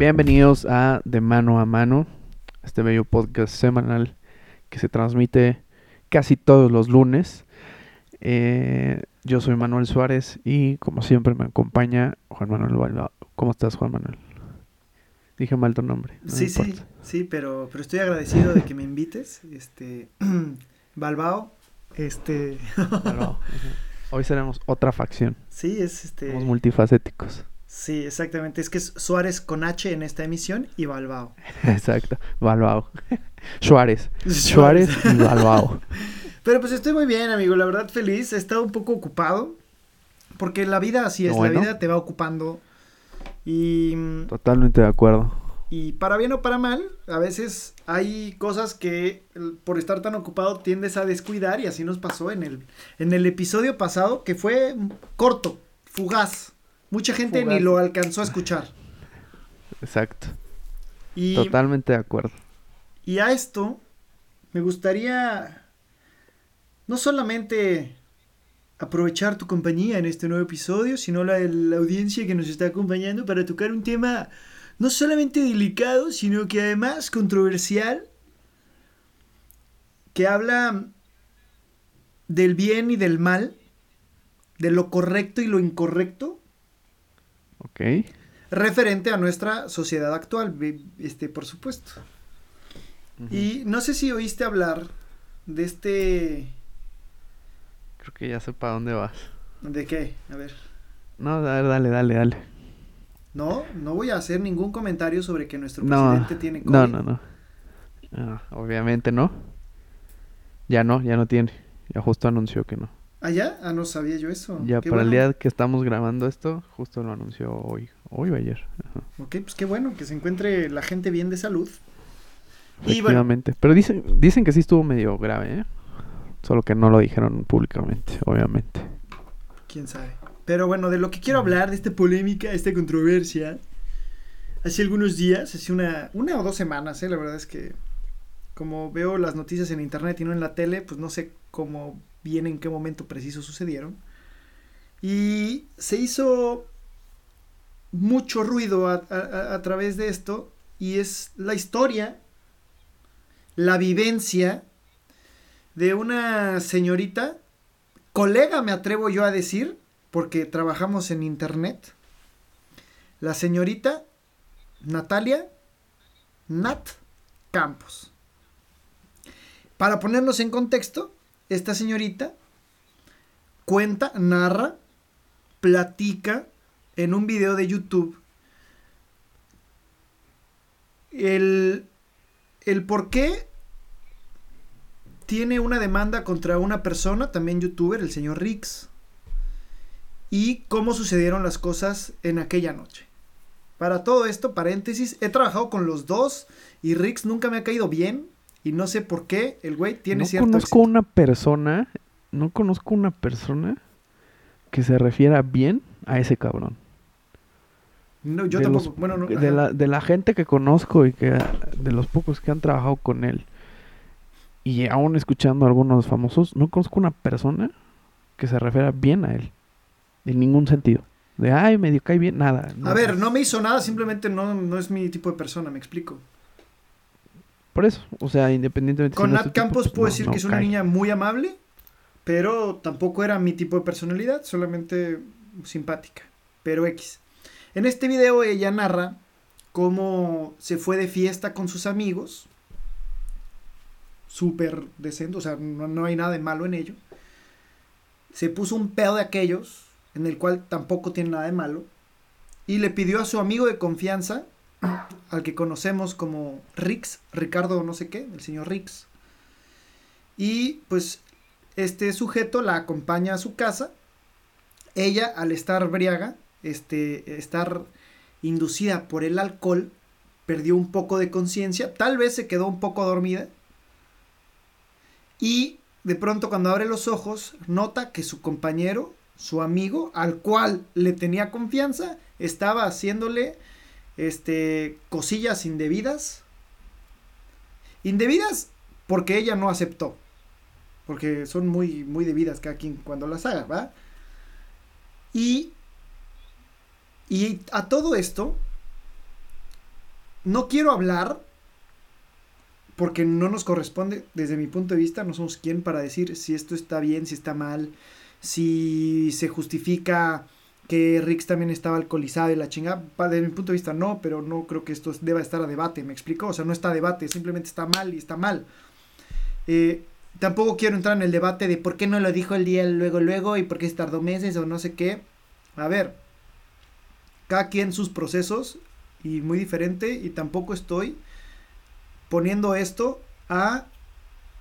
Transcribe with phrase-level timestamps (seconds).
[0.00, 2.06] Bienvenidos a De Mano a Mano,
[2.62, 4.16] este bello podcast semanal
[4.70, 5.62] que se transmite
[6.08, 7.44] casi todos los lunes.
[8.22, 13.12] Eh, yo soy Manuel Suárez y como siempre me acompaña Juan Manuel Balbao.
[13.34, 14.16] ¿Cómo estás, Juan Manuel?
[15.36, 16.18] Dije mal tu nombre.
[16.22, 19.42] no sí, sí, sí, pero, pero estoy agradecido de que me invites.
[19.52, 20.08] Este,
[20.96, 21.54] Balbao,
[21.94, 22.56] este,
[23.04, 23.38] Balbao.
[24.12, 25.36] Hoy seremos otra facción.
[25.50, 27.44] sí, es este, Somos multifacéticos.
[27.70, 31.34] Sí, exactamente, es que es Suárez con H en esta emisión y Balbao.
[31.62, 32.18] Exacto.
[32.40, 32.90] Balbao.
[33.60, 34.10] Suárez.
[34.28, 35.80] Suárez y Balbao.
[36.42, 39.54] Pero pues estoy muy bien, amigo, la verdad feliz, he estado un poco ocupado,
[40.36, 41.54] porque la vida así es, Bueno.
[41.54, 42.60] la vida te va ocupando
[43.44, 43.94] y...
[44.26, 45.32] Totalmente de acuerdo.
[45.68, 49.22] Y para bien o para mal, a veces hay cosas que
[49.62, 52.66] por estar tan ocupado tiendes a descuidar y así nos pasó en el,
[52.98, 54.74] en el episodio pasado que fue
[55.16, 56.52] corto, fugaz.
[56.90, 57.54] Mucha gente Fugaz.
[57.54, 58.68] ni lo alcanzó a escuchar.
[59.80, 60.28] Exacto.
[61.14, 62.30] Y, Totalmente de acuerdo.
[63.04, 63.80] y a esto
[64.52, 65.66] me gustaría
[66.86, 67.96] no solamente
[68.78, 73.24] aprovechar tu compañía en este nuevo episodio, sino la, la audiencia que nos está acompañando
[73.26, 74.28] para tocar un tema
[74.78, 78.08] no solamente delicado, sino que además controversial,
[80.14, 80.86] que habla
[82.28, 83.56] del bien y del mal,
[84.58, 86.39] de lo correcto y lo incorrecto,
[87.60, 87.80] Ok.
[88.50, 90.54] referente a nuestra sociedad actual,
[90.98, 91.92] este, por supuesto.
[93.30, 94.86] Y no sé si oíste hablar
[95.46, 96.48] de este...
[97.98, 99.12] Creo que ya sé para dónde vas.
[99.60, 100.14] ¿De qué?
[100.32, 100.52] A ver.
[101.18, 102.36] No, a ver, dale, dale, dale.
[103.34, 106.72] No, no voy a hacer ningún comentario sobre que nuestro No, presidente tiene COVID.
[106.72, 107.20] no, no, no.
[108.12, 109.30] Ah, obviamente no.
[110.68, 111.52] Ya no, ya no tiene.
[111.94, 112.88] Ya justo anunció que no.
[113.20, 113.58] ¿Ah, ya?
[113.62, 114.64] Ah, no sabía yo eso.
[114.64, 115.10] Ya Qué para el bueno.
[115.10, 117.90] día que estamos grabando esto, justo lo anunció hoy.
[118.10, 118.68] Hoy o ayer.
[118.84, 119.00] Ajá.
[119.18, 121.68] Ok, pues qué bueno que se encuentre la gente bien de salud.
[122.86, 123.54] Y bueno, Efectivamente.
[123.58, 125.64] Pero dicen, dicen que sí estuvo medio grave, ¿eh?
[126.42, 128.80] Solo que no lo dijeron públicamente, obviamente.
[129.66, 130.18] quién sabe.
[130.44, 133.58] Pero bueno, de lo que quiero hablar, de esta polémica, esta controversia,
[134.64, 137.08] hace algunos días, hace una, una o dos semanas, ¿eh?
[137.08, 137.74] la verdad es que
[138.54, 142.00] como veo las noticias en internet y no en la tele, pues no sé cómo
[142.22, 143.96] bien en qué momento preciso sucedieron.
[145.02, 146.66] Y se hizo
[147.92, 152.18] mucho ruido a, a- través de esto y es la historia,
[153.56, 154.62] la vivencia
[155.74, 157.38] de una señorita,
[158.12, 159.78] colega me atrevo yo a decir,
[160.10, 161.94] porque trabajamos en internet,
[163.20, 164.04] la señorita
[164.82, 165.46] Natalia
[166.48, 166.88] Nat
[167.50, 168.12] Campos.
[169.76, 171.14] Para ponernos en contexto,
[171.50, 172.32] esta señorita
[173.66, 174.76] cuenta, narra,
[175.60, 176.46] platica
[176.96, 178.16] en un video de YouTube
[181.10, 181.84] el,
[182.62, 183.46] el por qué
[185.26, 188.88] tiene una demanda contra una persona, también youtuber, el señor Rix,
[190.30, 193.06] y cómo sucedieron las cosas en aquella noche.
[193.78, 196.46] Para todo esto, paréntesis, he trabajado con los dos
[196.82, 198.28] y Rix nunca me ha caído bien
[198.64, 200.90] y no sé por qué el güey tiene no cierto conozco éxito.
[200.90, 201.88] una persona,
[202.32, 203.76] no conozco una persona
[204.70, 206.76] que se refiera bien a ese cabrón.
[208.22, 208.84] No, yo de tampoco.
[208.90, 211.38] los- bueno, no, de, la, de la gente que conozco y que
[211.78, 213.44] de los pocos que han trabajado con él
[214.62, 217.70] y aún escuchando a algunos famosos, no conozco una persona
[218.36, 219.50] que se refiera bien a él.
[220.26, 221.00] En ningún sentido.
[221.38, 222.74] De, ay, medio cae bien, nada.
[222.84, 225.78] A ver, no me hizo nada, simplemente no, no es mi tipo de persona, me
[225.78, 226.18] explico.
[227.72, 229.14] Por eso, o sea, independientemente.
[229.16, 230.64] si Con no Nat tipo, Campos pues puedo no- decir no que es una cae.
[230.66, 231.56] niña muy amable,
[232.24, 235.20] pero tampoco era mi tipo de personalidad, solamente
[235.64, 236.22] simpática.
[236.62, 237.20] Pero X.
[237.74, 239.16] En este video ella narra
[239.72, 242.46] cómo se fue de fiesta con sus amigos.
[244.28, 246.94] Súper decente, o sea, no, no hay nada de malo en ello.
[248.32, 251.84] Se puso un pedo de aquellos, en el cual tampoco tiene nada de malo.
[252.66, 254.44] Y le pidió a su amigo de confianza,
[255.30, 259.06] al que conocemos como Rix, Ricardo no sé qué, el señor Rix.
[260.36, 261.20] Y pues
[261.76, 263.92] este sujeto la acompaña a su casa.
[264.94, 267.82] Ella, al estar briaga, este, estar
[268.42, 269.92] inducida por el alcohol,
[270.46, 273.48] perdió un poco de conciencia, tal vez se quedó un poco dormida.
[275.38, 280.84] Y de pronto cuando abre los ojos, nota que su compañero, su amigo, al cual
[280.94, 283.58] le tenía confianza, estaba haciéndole
[284.28, 286.42] este cosillas indebidas.
[288.02, 288.68] Indebidas
[289.06, 290.16] porque ella no aceptó.
[291.06, 293.92] Porque son muy, muy debidas cada quien cuando las haga, ¿va?
[295.32, 295.72] Y,
[297.28, 298.56] y a todo esto,
[300.44, 301.40] no quiero hablar
[302.96, 306.54] porque no nos corresponde, desde mi punto de vista, no somos quien para decir si
[306.54, 307.90] esto está bien, si está mal,
[308.40, 310.46] si se justifica
[310.90, 313.04] que Rix también estaba alcoholizado y la chingada.
[313.16, 316.02] Desde mi punto de vista no, pero no creo que esto deba estar a debate,
[316.02, 316.48] me explico.
[316.48, 318.66] O sea, no está a debate, simplemente está mal y está mal.
[319.68, 320.02] Eh,
[320.40, 323.20] tampoco quiero entrar en el debate de por qué no lo dijo el día luego,
[323.20, 325.22] luego y por qué se tardó meses o no sé qué.
[325.76, 326.16] A ver,
[327.46, 328.80] cada quien sus procesos
[329.22, 331.16] y muy diferente y tampoco estoy
[332.28, 333.86] poniendo esto a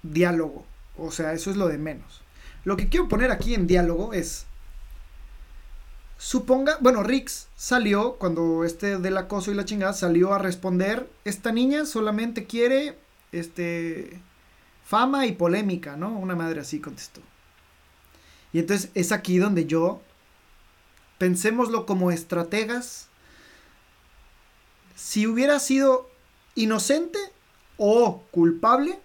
[0.04, 0.64] diálogo.
[0.96, 2.22] O sea, eso es lo de menos.
[2.66, 4.46] Lo que quiero poner aquí en diálogo es,
[6.20, 11.54] suponga, bueno, Rix salió cuando este del acoso y la chingada salió a responder, esta
[11.54, 13.00] niña solamente quiere,
[13.32, 14.22] este,
[14.84, 16.10] fama y polémica, ¿no?
[16.10, 17.22] Una madre así contestó.
[18.52, 20.02] Y entonces es aquí donde yo,
[21.20, 23.08] pensémoslo como estrategas,
[24.96, 26.10] si hubiera sido
[26.54, 27.20] inocente
[27.78, 29.00] o culpable,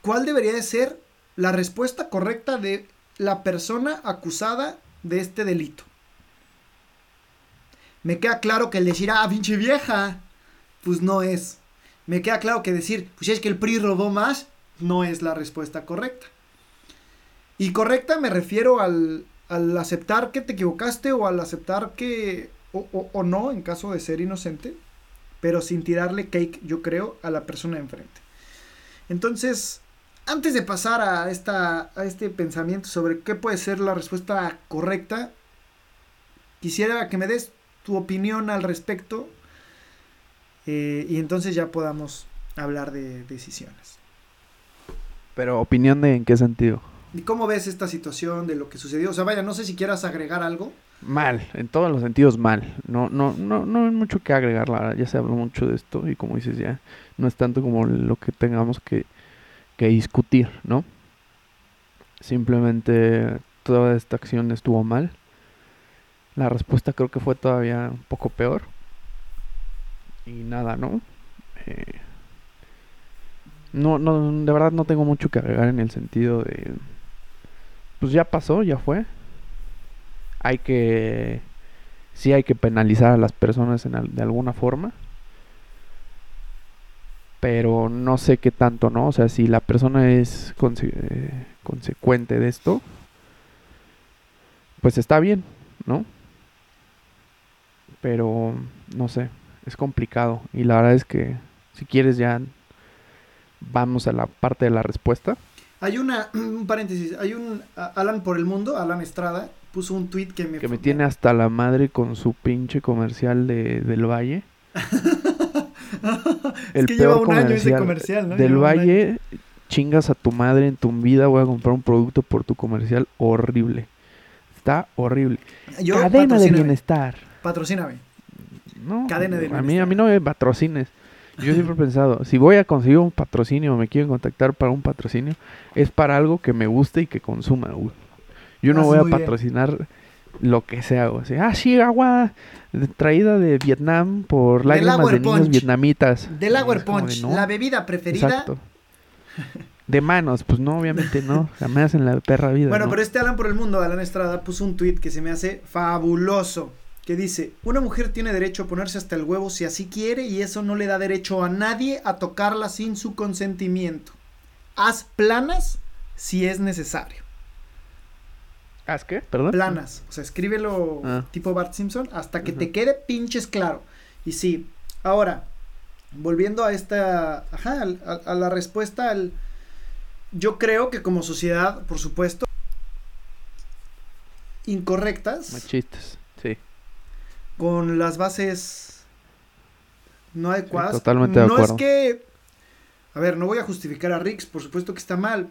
[0.00, 0.98] ¿cuál debería de ser
[1.36, 5.84] la respuesta correcta de la persona acusada de este delito?
[8.06, 10.20] Me queda claro que el decir, ah, pinche vieja,
[10.84, 11.58] pues no es.
[12.06, 14.46] Me queda claro que decir, pues es que el PRI robó más,
[14.78, 16.28] no es la respuesta correcta.
[17.58, 22.86] Y correcta me refiero al, al aceptar que te equivocaste o al aceptar que, o,
[23.12, 24.76] o no, en caso de ser inocente,
[25.40, 28.20] pero sin tirarle cake, yo creo, a la persona de enfrente.
[29.08, 29.80] Entonces,
[30.26, 35.32] antes de pasar a, esta, a este pensamiento sobre qué puede ser la respuesta correcta,
[36.60, 37.50] quisiera que me des
[37.86, 39.28] tu opinión al respecto
[40.66, 43.98] eh, y entonces ya podamos hablar de decisiones.
[45.36, 46.82] Pero opinión de en qué sentido?
[47.14, 49.10] ¿Y cómo ves esta situación de lo que sucedió?
[49.10, 50.72] O sea, vaya, no sé si quieras agregar algo.
[51.00, 52.74] Mal, en todos los sentidos mal.
[52.88, 54.96] No, no, no, no hay mucho que agregar, la verdad.
[54.96, 56.80] Ya se habló mucho de esto y como dices ya,
[57.18, 59.06] no es tanto como lo que tengamos que,
[59.76, 60.84] que discutir, ¿no?
[62.20, 65.12] Simplemente toda esta acción estuvo mal.
[66.36, 68.62] La respuesta creo que fue todavía un poco peor.
[70.26, 71.00] Y nada, ¿no?
[71.66, 71.84] Eh,
[73.72, 76.72] no, no, de verdad no tengo mucho que agregar en el sentido de...
[78.00, 79.06] Pues ya pasó, ya fue
[80.46, 81.40] hay que
[82.14, 84.92] sí hay que penalizar a las personas en, de alguna forma
[87.40, 92.48] pero no sé qué tanto no o sea si la persona es eh, consecuente de
[92.48, 92.80] esto
[94.80, 95.42] pues está bien
[95.84, 96.04] no
[98.06, 98.54] pero
[98.94, 99.30] no sé
[99.66, 101.34] es complicado y la verdad es que
[101.72, 102.40] si quieres ya
[103.72, 105.36] vamos a la parte de la respuesta
[105.80, 110.28] hay una un paréntesis hay un Alan por el mundo Alan Estrada puso un tweet
[110.28, 110.58] que me...
[110.58, 114.44] Que me tiene hasta la madre con su pinche comercial de, del Valle.
[116.74, 118.36] el que lleva un año ese comercial, ¿no?
[118.36, 119.18] Del Valle,
[119.68, 123.08] chingas a tu madre en tu vida, voy a comprar un producto por tu comercial
[123.18, 123.86] horrible.
[124.56, 125.40] Está horrible.
[125.86, 127.16] Cadena de bienestar.
[127.46, 127.98] Patrocíname.
[128.84, 130.88] No, Cadena de a mí, a mí no me patrocines.
[131.38, 134.72] Yo siempre he pensado, si voy a conseguir un patrocinio o me quieren contactar para
[134.72, 135.34] un patrocinio,
[135.76, 137.70] es para algo que me guste y que consuma.
[138.62, 139.86] Yo no voy a patrocinar
[140.40, 141.12] lo que sea.
[141.12, 142.32] O sea, ah, sí, agua
[142.96, 146.28] traída de Vietnam por lágrimas de niños vietnamitas.
[146.40, 148.26] Del Agua Punch, la bebida preferida.
[148.26, 148.58] Exacto.
[149.86, 152.70] De manos, pues no, obviamente no, jamás en la perra vida.
[152.70, 155.30] Bueno, pero este Alan por el mundo, Alan Estrada, puso un tweet que se me
[155.30, 156.72] hace fabuloso.
[157.06, 160.42] Que dice, una mujer tiene derecho a ponerse hasta el huevo si así quiere y
[160.42, 164.12] eso no le da derecho a nadie a tocarla sin su consentimiento.
[164.74, 165.78] Haz planas
[166.16, 167.22] si es necesario.
[168.86, 169.20] ¿Haz qué?
[169.20, 169.52] Perdón.
[169.52, 170.02] Planas.
[170.08, 171.24] O sea, escríbelo ah.
[171.30, 173.82] tipo Bart Simpson hasta que te quede pinches claro.
[174.24, 174.68] Y sí.
[175.02, 175.44] Ahora,
[176.12, 177.44] volviendo a esta.
[177.50, 179.32] Ajá, a, la respuesta al.
[180.32, 182.46] Yo creo que como sociedad, por supuesto,
[184.66, 185.52] incorrectas.
[185.52, 186.56] Machistas, sí.
[187.58, 189.04] Con las bases
[190.34, 190.92] no adecuadas.
[190.92, 191.66] totalmente de acuerdo.
[191.66, 192.26] No es que.
[193.14, 195.48] A ver, no voy a justificar a Rix, por supuesto que está mal.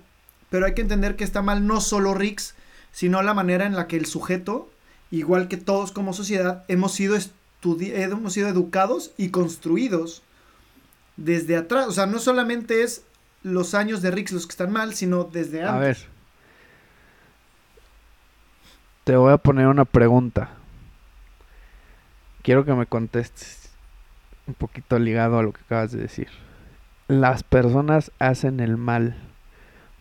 [0.50, 2.54] Pero hay que entender que está mal no solo Rix,
[2.92, 4.70] sino la manera en la que el sujeto,
[5.10, 7.18] igual que todos como sociedad, hemos sido,
[7.64, 10.22] hemos sido educados y construidos
[11.18, 11.88] desde atrás.
[11.88, 13.04] O sea, no solamente es
[13.42, 15.76] los años de Rix los que están mal, sino desde antes.
[15.76, 15.98] A ver.
[19.06, 20.52] Te voy a poner una pregunta.
[22.46, 23.72] Quiero que me contestes
[24.46, 26.28] un poquito ligado a lo que acabas de decir.
[27.08, 29.18] Las personas hacen el mal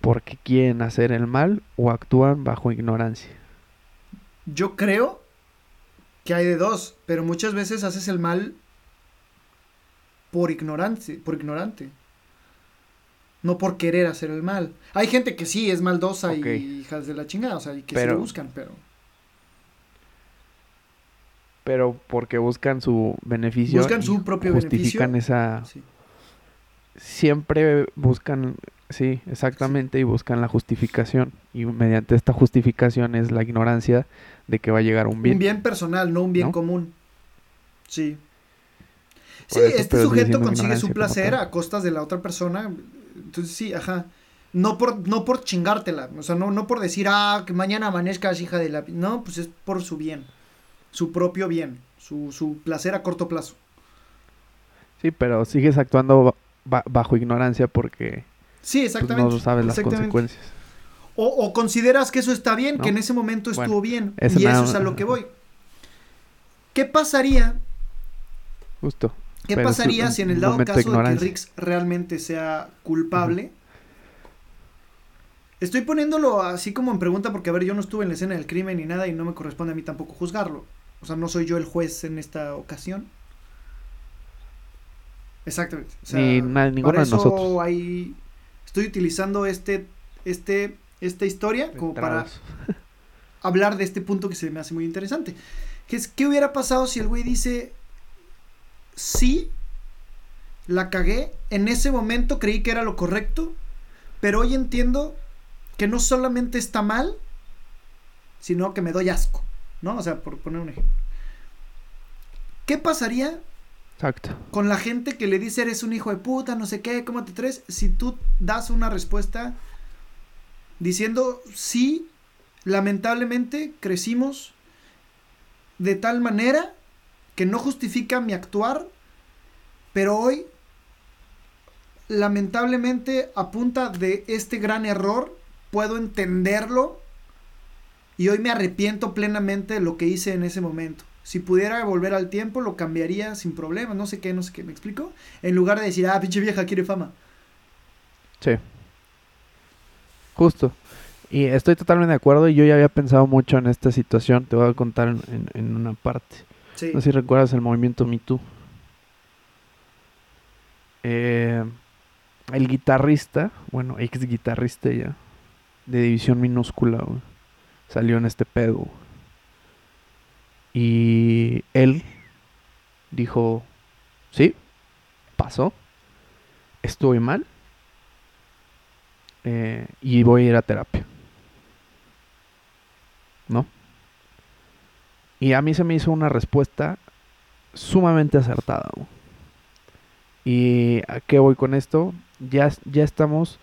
[0.02, 3.30] porque quieren hacer el mal o actúan bajo ignorancia?
[4.44, 5.22] Yo creo
[6.26, 8.54] que hay de dos, pero muchas veces haces el mal
[10.30, 11.88] por ignorante, por ignorante.
[13.42, 14.74] No por querer hacer el mal.
[14.92, 16.46] Hay gente que sí es maldosa y
[16.80, 18.72] hijas de la chingada, o sea, y que Pero- lo buscan, pero.
[21.64, 23.80] Pero porque buscan su beneficio.
[23.80, 25.34] Buscan su propio justifican beneficio.
[25.34, 25.64] esa.
[25.64, 25.82] Sí.
[26.96, 28.56] Siempre buscan.
[28.90, 29.98] Sí, exactamente.
[29.98, 31.32] Y buscan la justificación.
[31.54, 34.06] Y mediante esta justificación es la ignorancia
[34.46, 35.36] de que va a llegar un bien.
[35.36, 36.52] Un bien personal, no un bien ¿No?
[36.52, 36.92] común.
[37.88, 38.18] Sí.
[39.46, 42.70] Sí, Por este sujeto consigue su placer a costas de la otra persona.
[43.16, 44.06] Entonces sí, ajá.
[44.52, 46.10] No por, no por chingártela.
[46.16, 48.84] O sea, no, no por decir, ah, que mañana amanezcas hija de la...
[48.86, 50.24] No, pues es por su bien.
[50.94, 51.80] Su propio bien.
[51.98, 53.54] Su, su placer a corto plazo.
[55.02, 56.34] Sí, pero sigues actuando
[56.64, 58.24] ba- bajo ignorancia porque
[58.62, 59.34] Sí, pues, exactamente.
[59.34, 60.10] no sabes las exactamente.
[60.12, 60.52] consecuencias.
[61.16, 62.84] O, o consideras que eso está bien, ¿No?
[62.84, 64.14] que en ese momento estuvo bien.
[64.18, 65.26] eso y nada- eso es a lo que voy.
[66.72, 67.56] ¿Qué pasaría
[68.80, 69.12] Justo.
[69.48, 71.14] ¿Qué pasaría si en el dado de caso de que.
[71.16, 73.50] Rix realmente sea culpable?
[75.60, 78.34] Estoy poniéndolo así como en pregunta porque, a ver, yo no estuve en la escena
[78.34, 80.64] del crimen ni nada y no me corresponde a mí tampoco juzgarlo.
[81.04, 83.06] O sea, no soy yo el juez en esta ocasión.
[85.46, 85.94] Exactamente.
[86.02, 87.58] O sea, Ni na- ninguno para de eso nosotros.
[87.60, 88.14] hay-
[88.64, 89.86] Estoy utilizando este,
[90.24, 92.26] este, esta historia como para
[93.42, 95.34] hablar de este punto que se me hace muy interesante.
[95.86, 97.74] Que es, ¿qué hubiera pasado si el güey dice,
[98.96, 99.50] sí,
[100.66, 103.52] la cagué, en ese momento creí que era lo correcto,
[104.22, 105.14] pero hoy entiendo
[105.76, 107.14] que no solamente está mal,
[108.40, 109.44] sino que me doy asco,
[109.84, 109.96] ¿no?
[109.96, 110.92] O sea, por poner un ejemplo.
[112.66, 113.38] ¿Qué pasaría
[113.96, 114.30] Exacto.
[114.50, 117.24] con la gente que le dice eres un hijo de puta, no sé qué, cómo
[117.24, 119.54] te tres, si tú das una respuesta
[120.78, 122.08] diciendo sí,
[122.64, 124.54] lamentablemente crecimos
[125.78, 126.74] de tal manera
[127.34, 128.88] que no justifica mi actuar,
[129.92, 130.46] pero hoy
[132.08, 135.36] lamentablemente a punta de este gran error
[135.70, 137.03] puedo entenderlo
[138.18, 141.04] y hoy me arrepiento plenamente de lo que hice en ese momento.
[141.22, 144.62] Si pudiera volver al tiempo, lo cambiaría sin problema, no sé qué, no sé qué,
[144.62, 145.12] ¿me explico?
[145.42, 147.12] En lugar de decir, ah, pinche vieja quiere fama.
[148.40, 148.52] Sí.
[150.34, 150.72] Justo.
[151.30, 154.44] Y estoy totalmente de acuerdo y yo ya había pensado mucho en esta situación.
[154.44, 156.36] Te voy a contar en, en- en una parte.
[156.74, 156.90] Sí.
[156.92, 158.38] No sé si recuerdas el movimiento Me Too.
[161.02, 161.64] Eh,
[162.52, 165.16] el guitarrista, bueno, ex guitarrista ya,
[165.86, 167.20] de división minúscula, güey,
[167.94, 168.88] salió en este pedo.
[170.72, 172.02] Y él
[173.12, 173.62] dijo,
[174.32, 174.56] sí,
[175.36, 175.72] pasó,
[176.82, 177.46] estuve mal
[179.44, 181.04] eh, y voy a ir a terapia.
[183.46, 183.64] ¿No?
[185.38, 186.98] Y a mí se me hizo una respuesta
[187.74, 188.90] sumamente acertada.
[190.44, 192.12] ¿Y a qué voy con esto?
[192.40, 193.60] Ya, ya estamos,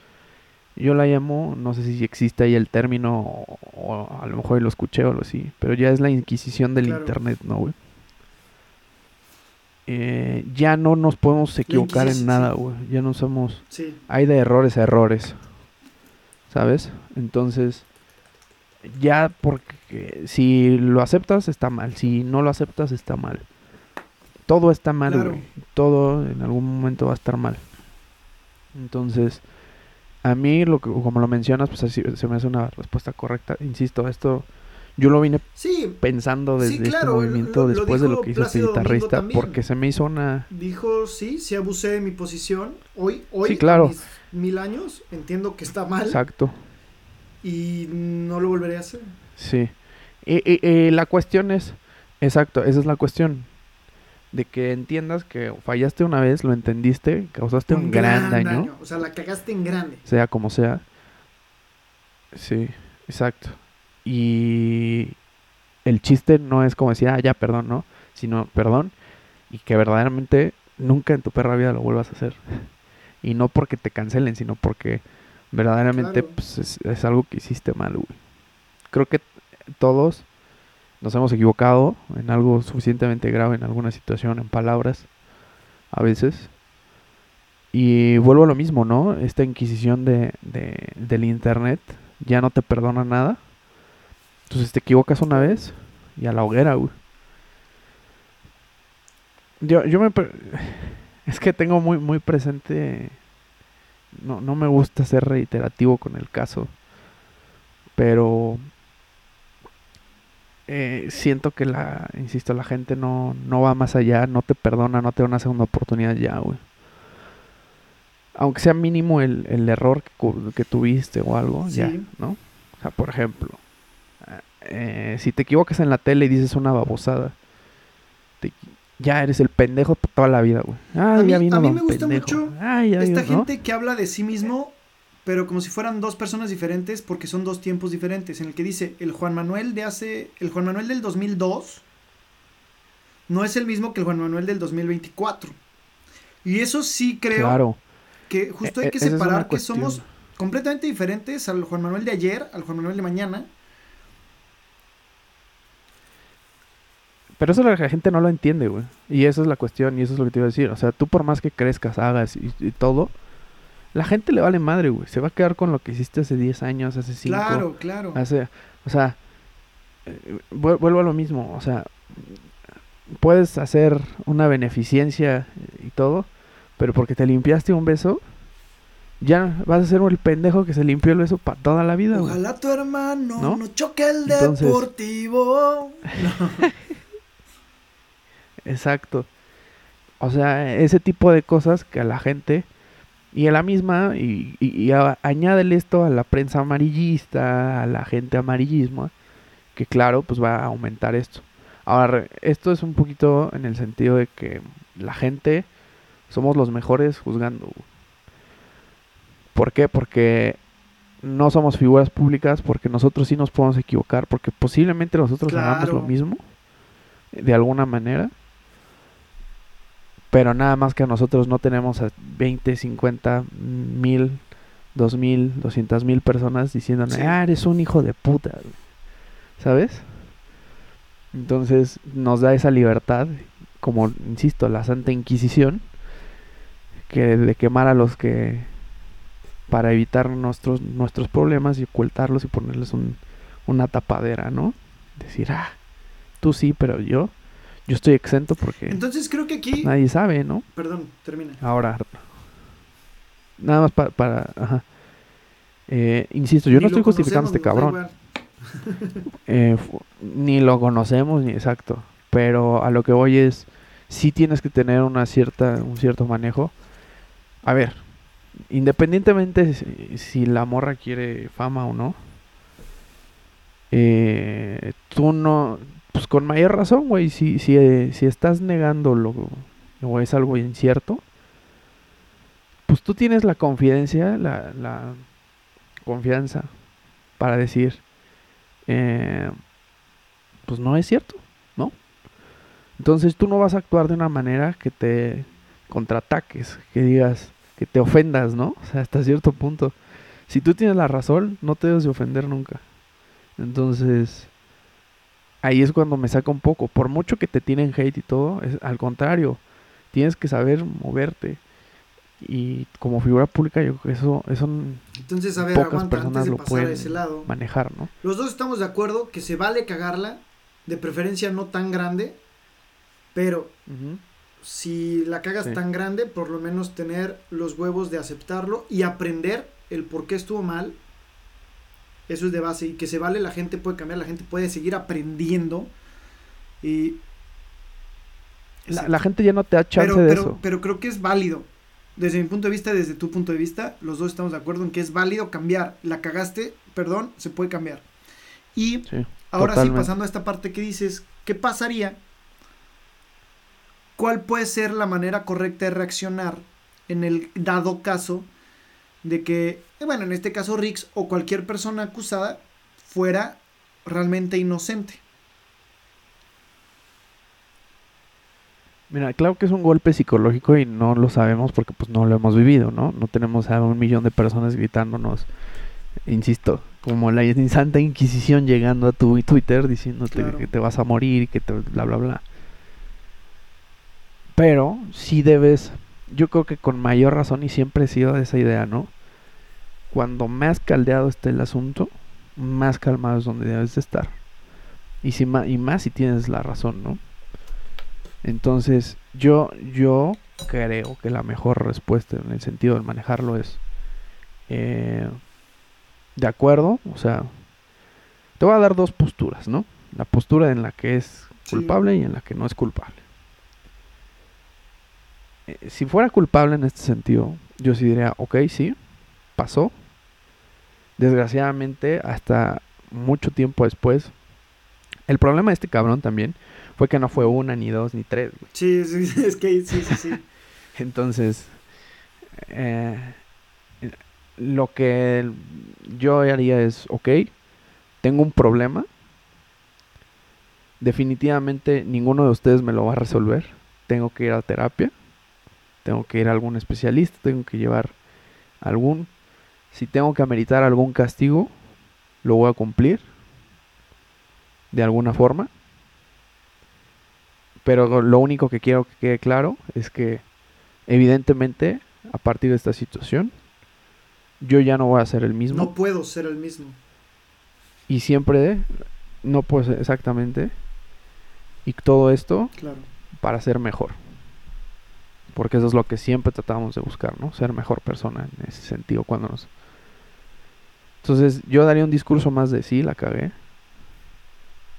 [0.75, 4.61] yo la llamo, no sé si existe ahí el término, o, o a lo mejor
[4.61, 7.01] lo escuché o algo así, pero ya es la inquisición del Claro.
[7.01, 7.73] Internet, ¿no, güey?
[9.87, 12.57] Eh, ya no nos podemos equivocar en nada, sí.
[12.61, 12.75] güey.
[12.91, 13.61] Ya no somos...
[13.69, 13.95] Sí.
[14.07, 15.35] Hay de errores a errores.
[16.53, 16.91] ¿Sabes?
[17.15, 17.83] Entonces,
[18.99, 23.39] ya porque si lo aceptas está mal, si no lo aceptas está mal.
[24.45, 25.29] Todo está mal, Claro.
[25.31, 25.43] güey.
[25.73, 27.57] Todo en algún momento va a estar mal.
[28.75, 29.41] Entonces,
[30.23, 33.55] a mí, lo que, como lo mencionas, pues así se me hace una respuesta correcta.
[33.59, 34.43] Insisto, esto
[34.97, 38.31] yo lo vine Sí, pensando Sí, desde este movimiento lo- lo después de lo que
[38.31, 40.45] hizo este Plácido guitarrista, porque se me hizo una...
[40.49, 42.73] dijo, sí, sí abusé de mi posición.
[42.95, 43.87] Hoy, hoy, Sí, claro.
[43.87, 46.51] mis mil años, entiendo que está mal Exacto.
[47.43, 48.99] y no lo volveré a hacer.
[49.35, 49.69] Sí.
[50.25, 51.73] Y la cuestión es,
[52.19, 53.45] exacto, esa es la cuestión.
[54.31, 58.97] De que entiendas que fallaste una vez, lo entendiste, causaste un, gran, daño, O sea,
[58.97, 59.97] la cagaste en grande.
[60.05, 60.79] sea como sea.
[62.33, 62.69] Sí,
[63.07, 63.49] exacto.
[64.05, 65.09] Y
[65.83, 67.83] el chiste no es como decir, ah, ya, perdón, ¿no?
[68.13, 68.91] Sino, perdón,
[69.49, 72.33] y que verdaderamente nunca en tu perra vida lo vuelvas a hacer.
[73.23, 75.01] Y no porque te cancelen, sino porque
[75.51, 76.35] verdaderamente Claro.
[76.35, 78.07] pues, es, es algo que hiciste mal, güey.
[78.89, 79.19] Creo que
[79.77, 80.23] todos
[81.01, 85.05] nos hemos equivocado en algo suficientemente grave, en alguna situación, en palabras,
[85.91, 86.49] a veces.
[87.73, 89.13] Y vuelvo a lo mismo, ¿no?
[89.13, 91.79] Esta inquisición de, de- del internet
[92.25, 93.37] ya no te perdona nada.
[94.43, 95.73] Entonces te equivocas una vez
[96.19, 96.75] y a la hoguera.
[99.59, 100.11] Yo, yo me...
[101.27, 103.09] Es que tengo muy, muy presente...
[104.21, 106.67] No, no me gusta ser reiterativo con el caso.
[107.95, 108.57] Pero...
[110.71, 114.55] eh, eh, siento que la, insisto, la gente no, no va más allá, no te
[114.55, 116.57] perdona, no te da una segunda oportunidad ya, güey.
[118.35, 120.01] Aunque sea mínimo el, el error
[120.55, 121.91] que, tuviste o algo, ya.
[122.17, 122.29] ¿no?
[122.29, 123.49] O sea, por ejemplo,
[124.61, 127.31] eh, si te equivocas en la tele y dices una babosada,
[128.39, 128.53] te-
[128.99, 130.77] ya eres el pendejo toda la vida, güey.
[130.95, 132.21] Ah, A mí- ya vino a mí me gusta pendejo.
[132.21, 133.45] mucho Ay, ya Esta vino, ¿no?
[133.45, 134.71] gente que habla de sí mismo,
[135.23, 138.41] pero como si fueran dos personas diferentes, porque son dos tiempos diferentes.
[138.41, 140.31] En el que dice, el Juan Manuel de hace.
[140.39, 141.81] El Juan Manuel del 2002
[143.29, 145.51] no es el mismo que el Juan Manuel del 2024.
[146.43, 147.77] Y eso sí creo Claro.
[148.29, 150.01] que justo hay e- que es separar que somos
[150.37, 153.45] completamente diferentes al Juan Manuel de ayer, al Juan Manuel de mañana.
[157.37, 158.83] Pero eso la gente no lo entiende, güey.
[159.09, 160.69] Y esa es la cuestión, y eso es lo que te iba a decir.
[160.69, 163.09] O sea, tú por más que crezcas, hagas y, y todo,
[163.93, 165.07] la gente le vale madre, güey.
[165.07, 167.35] Se va a quedar con lo que hiciste hace 10 años, hace 5.
[167.35, 168.13] Claro, claro.
[168.15, 168.47] Hace,
[168.85, 169.15] o sea,
[170.05, 171.53] eh, vuel- vuelvo a lo mismo.
[171.55, 171.83] O sea,
[173.19, 175.45] puedes hacer una beneficencia
[175.85, 176.25] y todo,
[176.77, 178.21] pero porque te limpiaste un beso,
[179.19, 182.17] ya vas a ser el pendejo que se limpió el beso para toda la vida,
[182.17, 182.31] güey.
[182.31, 183.55] Ojalá tu hermano ¿No?
[183.57, 185.91] no, choque el Entonces- deportivo.
[188.65, 189.25] Exacto.
[190.19, 192.63] O sea, ese tipo de cosas que a la gente
[193.33, 197.85] y a la misma y, y, y a- añádele esto a la prensa amarillista, a
[197.85, 199.09] la gente amarillismo,
[199.75, 201.41] que claro, pues va a aumentar esto.
[201.85, 204.61] Ahora, esto es un poquito en el sentido de que
[204.97, 205.63] la gente
[206.29, 207.69] somos los mejores juzgando.
[209.53, 209.87] ¿Por qué?
[209.89, 210.55] Porque
[211.21, 216.01] no somos figuras públicas, porque nosotros sí nos podemos equivocar, porque posiblemente nosotros hagamos lo
[216.07, 216.37] mismo
[217.31, 218.29] de alguna manera.
[220.31, 224.39] Pero nada más que a nosotros no tenemos a 20, 50, mil,
[224.95, 227.21] dos mil, doscientas mil personas diciéndome, Sí.
[227.21, 228.49] ah, eres un hijo de puta.
[228.53, 228.73] güey".
[229.59, 230.01] ¿Sabes?
[231.33, 233.27] Entonces nos da esa libertad,
[233.79, 235.81] como insisto, la Santa Inquisición,
[237.07, 238.59] que de quemar a los que
[239.69, 243.15] para evitar nuestros nuestros problemas y ocultarlos y ponerles un,
[243.67, 244.73] una tapadera, ¿no?
[245.17, 245.69] Decir, ah,
[246.41, 247.29] tú sí, pero yo,
[247.91, 249.83] yo estoy exento porque Entonces creo que aquí.
[249.83, 250.63] nadie sabe, ¿no?
[250.75, 251.51] Perdón, termina.
[251.59, 251.97] Ahora,
[253.57, 254.83] nada más pa- para, ajá.
[255.89, 258.07] Eh, insisto, yo Ni no estoy justificando a este cabrón.
[259.47, 259.75] Eh,
[260.21, 262.01] ni lo conocemos, ni exacto.
[262.29, 263.65] Pero a lo que voy es,
[264.07, 266.71] sí tienes que tener una cierta, un cierto manejo.
[267.65, 267.91] A ver,
[268.69, 272.15] independientemente si, si la morra quiere fama o no,
[273.91, 275.77] eh, tú no,
[276.11, 279.33] pues con mayor razón, güey, si, si, eh, si estás negando lo,
[280.01, 281.19] o es algo incierto,
[282.85, 285.13] pues tú tienes la confidencia, la, la
[286.03, 286.65] confianza
[287.37, 287.99] para decir,
[288.87, 289.49] eh,
[290.65, 291.35] pues no es cierto,
[291.77, 291.91] ¿no?
[292.99, 295.45] Entonces tú no vas a actuar de una manera que te
[295.89, 298.75] contraataques, que digas, que te ofendas, ¿no?
[298.81, 299.93] O sea, hasta cierto punto.
[300.47, 302.81] Si tú tienes la razón, no te debes de ofender nunca.
[303.57, 304.47] Entonces,
[305.61, 306.87] ahí es cuando me saca un poco.
[306.87, 309.57] Por mucho que te tienen hate y todo, es al contrario,
[310.11, 311.57] tienes que saber moverte.
[312.47, 314.67] Y como figura pública, yo creo que eso, eso
[315.17, 317.43] Entonces, a ver, pocas aguanta, personas lo a pueden ese lado.
[317.47, 318.09] manejar, ¿no?
[318.23, 320.39] Los dos estamos de acuerdo que se vale cagarla,
[320.87, 322.33] de preferencia no tan grande,
[323.35, 323.69] pero
[324.63, 325.73] si la cagas Sí.
[325.73, 330.33] tan grande, por lo menos tener los huevos de aceptarlo y aprender el por qué
[330.35, 330.93] estuvo mal.
[332.31, 334.69] Eso es de base y que se vale, la gente puede cambiar, la gente puede
[334.69, 335.87] seguir aprendiendo
[336.81, 337.21] y
[338.87, 340.59] La, la gente ya no te da chance pero, de pero, eso.
[340.61, 341.63] pero creo que es válido.
[342.15, 344.83] Desde mi punto de vista, desde tu punto de vista, los dos estamos de acuerdo
[344.83, 345.97] en que es válido cambiar.
[346.03, 348.01] La cagaste, perdón, se puede cambiar.
[348.75, 349.81] Y Sí, ahora totalmente.
[349.81, 352.17] sí, pasando a esta parte que dices, ¿qué pasaría?
[354.15, 356.57] ¿Cuál puede ser la manera correcta de reaccionar
[357.07, 358.43] en el dado caso
[359.23, 362.59] de que, eh, bueno, en este caso Rix o cualquier persona acusada
[363.05, 363.57] fuera
[364.05, 365.15] realmente inocente?
[369.09, 372.35] Mira, claro que es un golpe psicológico y no lo sabemos porque pues no lo
[372.35, 373.13] hemos vivido, ¿no?
[373.19, 375.45] No tenemos a un millón de personas gritándonos,
[376.25, 380.57] insisto, como la Santa Inquisición llegando a tu Twitter diciéndote Claro.
[380.57, 382.41] que te vas a morir y que te bla bla bla.
[384.55, 385.91] Pero sí debes,
[386.35, 389.07] yo creo que con mayor razón y siempre he sido de esa idea, ¿no?
[390.13, 392.09] Cuando más caldeado esté el asunto,
[392.57, 394.29] más calmado es donde debes de estar.
[395.23, 397.17] Y, si y más si tienes la razón, ¿no?
[398.43, 400.33] Entonces, yo, yo
[400.67, 403.77] creo que la mejor respuesta en el sentido de manejarlo es
[404.69, 405.29] eh,
[406.35, 407.43] de acuerdo, o sea,
[408.57, 409.85] te voy a dar dos posturas, ¿no?
[410.17, 411.77] La postura en la que es Sí.
[411.77, 413.15] culpable y en la que no es culpable.
[415.71, 418.93] Eh, si fuera culpable en este sentido, yo sí diría, ok, sí,
[419.55, 419.91] pasó.
[421.17, 422.81] Desgraciadamente, hasta
[423.11, 424.31] mucho tiempo después,
[425.27, 426.55] el problema de este cabrón también
[426.97, 428.51] fue que no fue una, ni dos, ni tres.
[428.59, 428.69] güey.
[428.73, 430.43] Sí, sí, sí, es que sí, sí, sí.
[430.99, 431.67] Entonces,
[432.67, 433.17] eh,
[434.57, 435.49] lo que
[436.17, 437.29] yo haría es, ok,
[438.21, 439.05] tengo un problema.
[440.99, 443.65] Definitivamente ninguno de ustedes me lo va a resolver.
[444.07, 445.11] Tengo que ir a terapia.
[446.03, 447.37] Tengo que ir a algún especialista.
[447.41, 448.09] Tengo que llevar
[448.79, 449.27] algún...
[449.91, 451.69] Si tengo que ameritar algún castigo,
[452.43, 453.19] lo voy a cumplir.
[454.91, 455.67] De alguna forma.
[457.83, 460.39] Pero lo único que quiero que quede claro es que
[461.07, 461.99] evidentemente
[462.31, 463.51] a partir de esta situación
[464.59, 466.85] yo ya no voy a ser el mismo No puedo ser el mismo.
[468.07, 468.77] y siempre
[469.41, 470.69] no puedo ser exactamente
[471.85, 472.97] y todo esto Claro.
[473.41, 474.11] para ser mejor
[475.53, 478.81] porque eso es lo que siempre tratamos de buscar no ser mejor persona en ese
[478.81, 479.67] sentido cuando nos
[481.21, 483.51] entonces yo daría un discurso más de sí la cagué.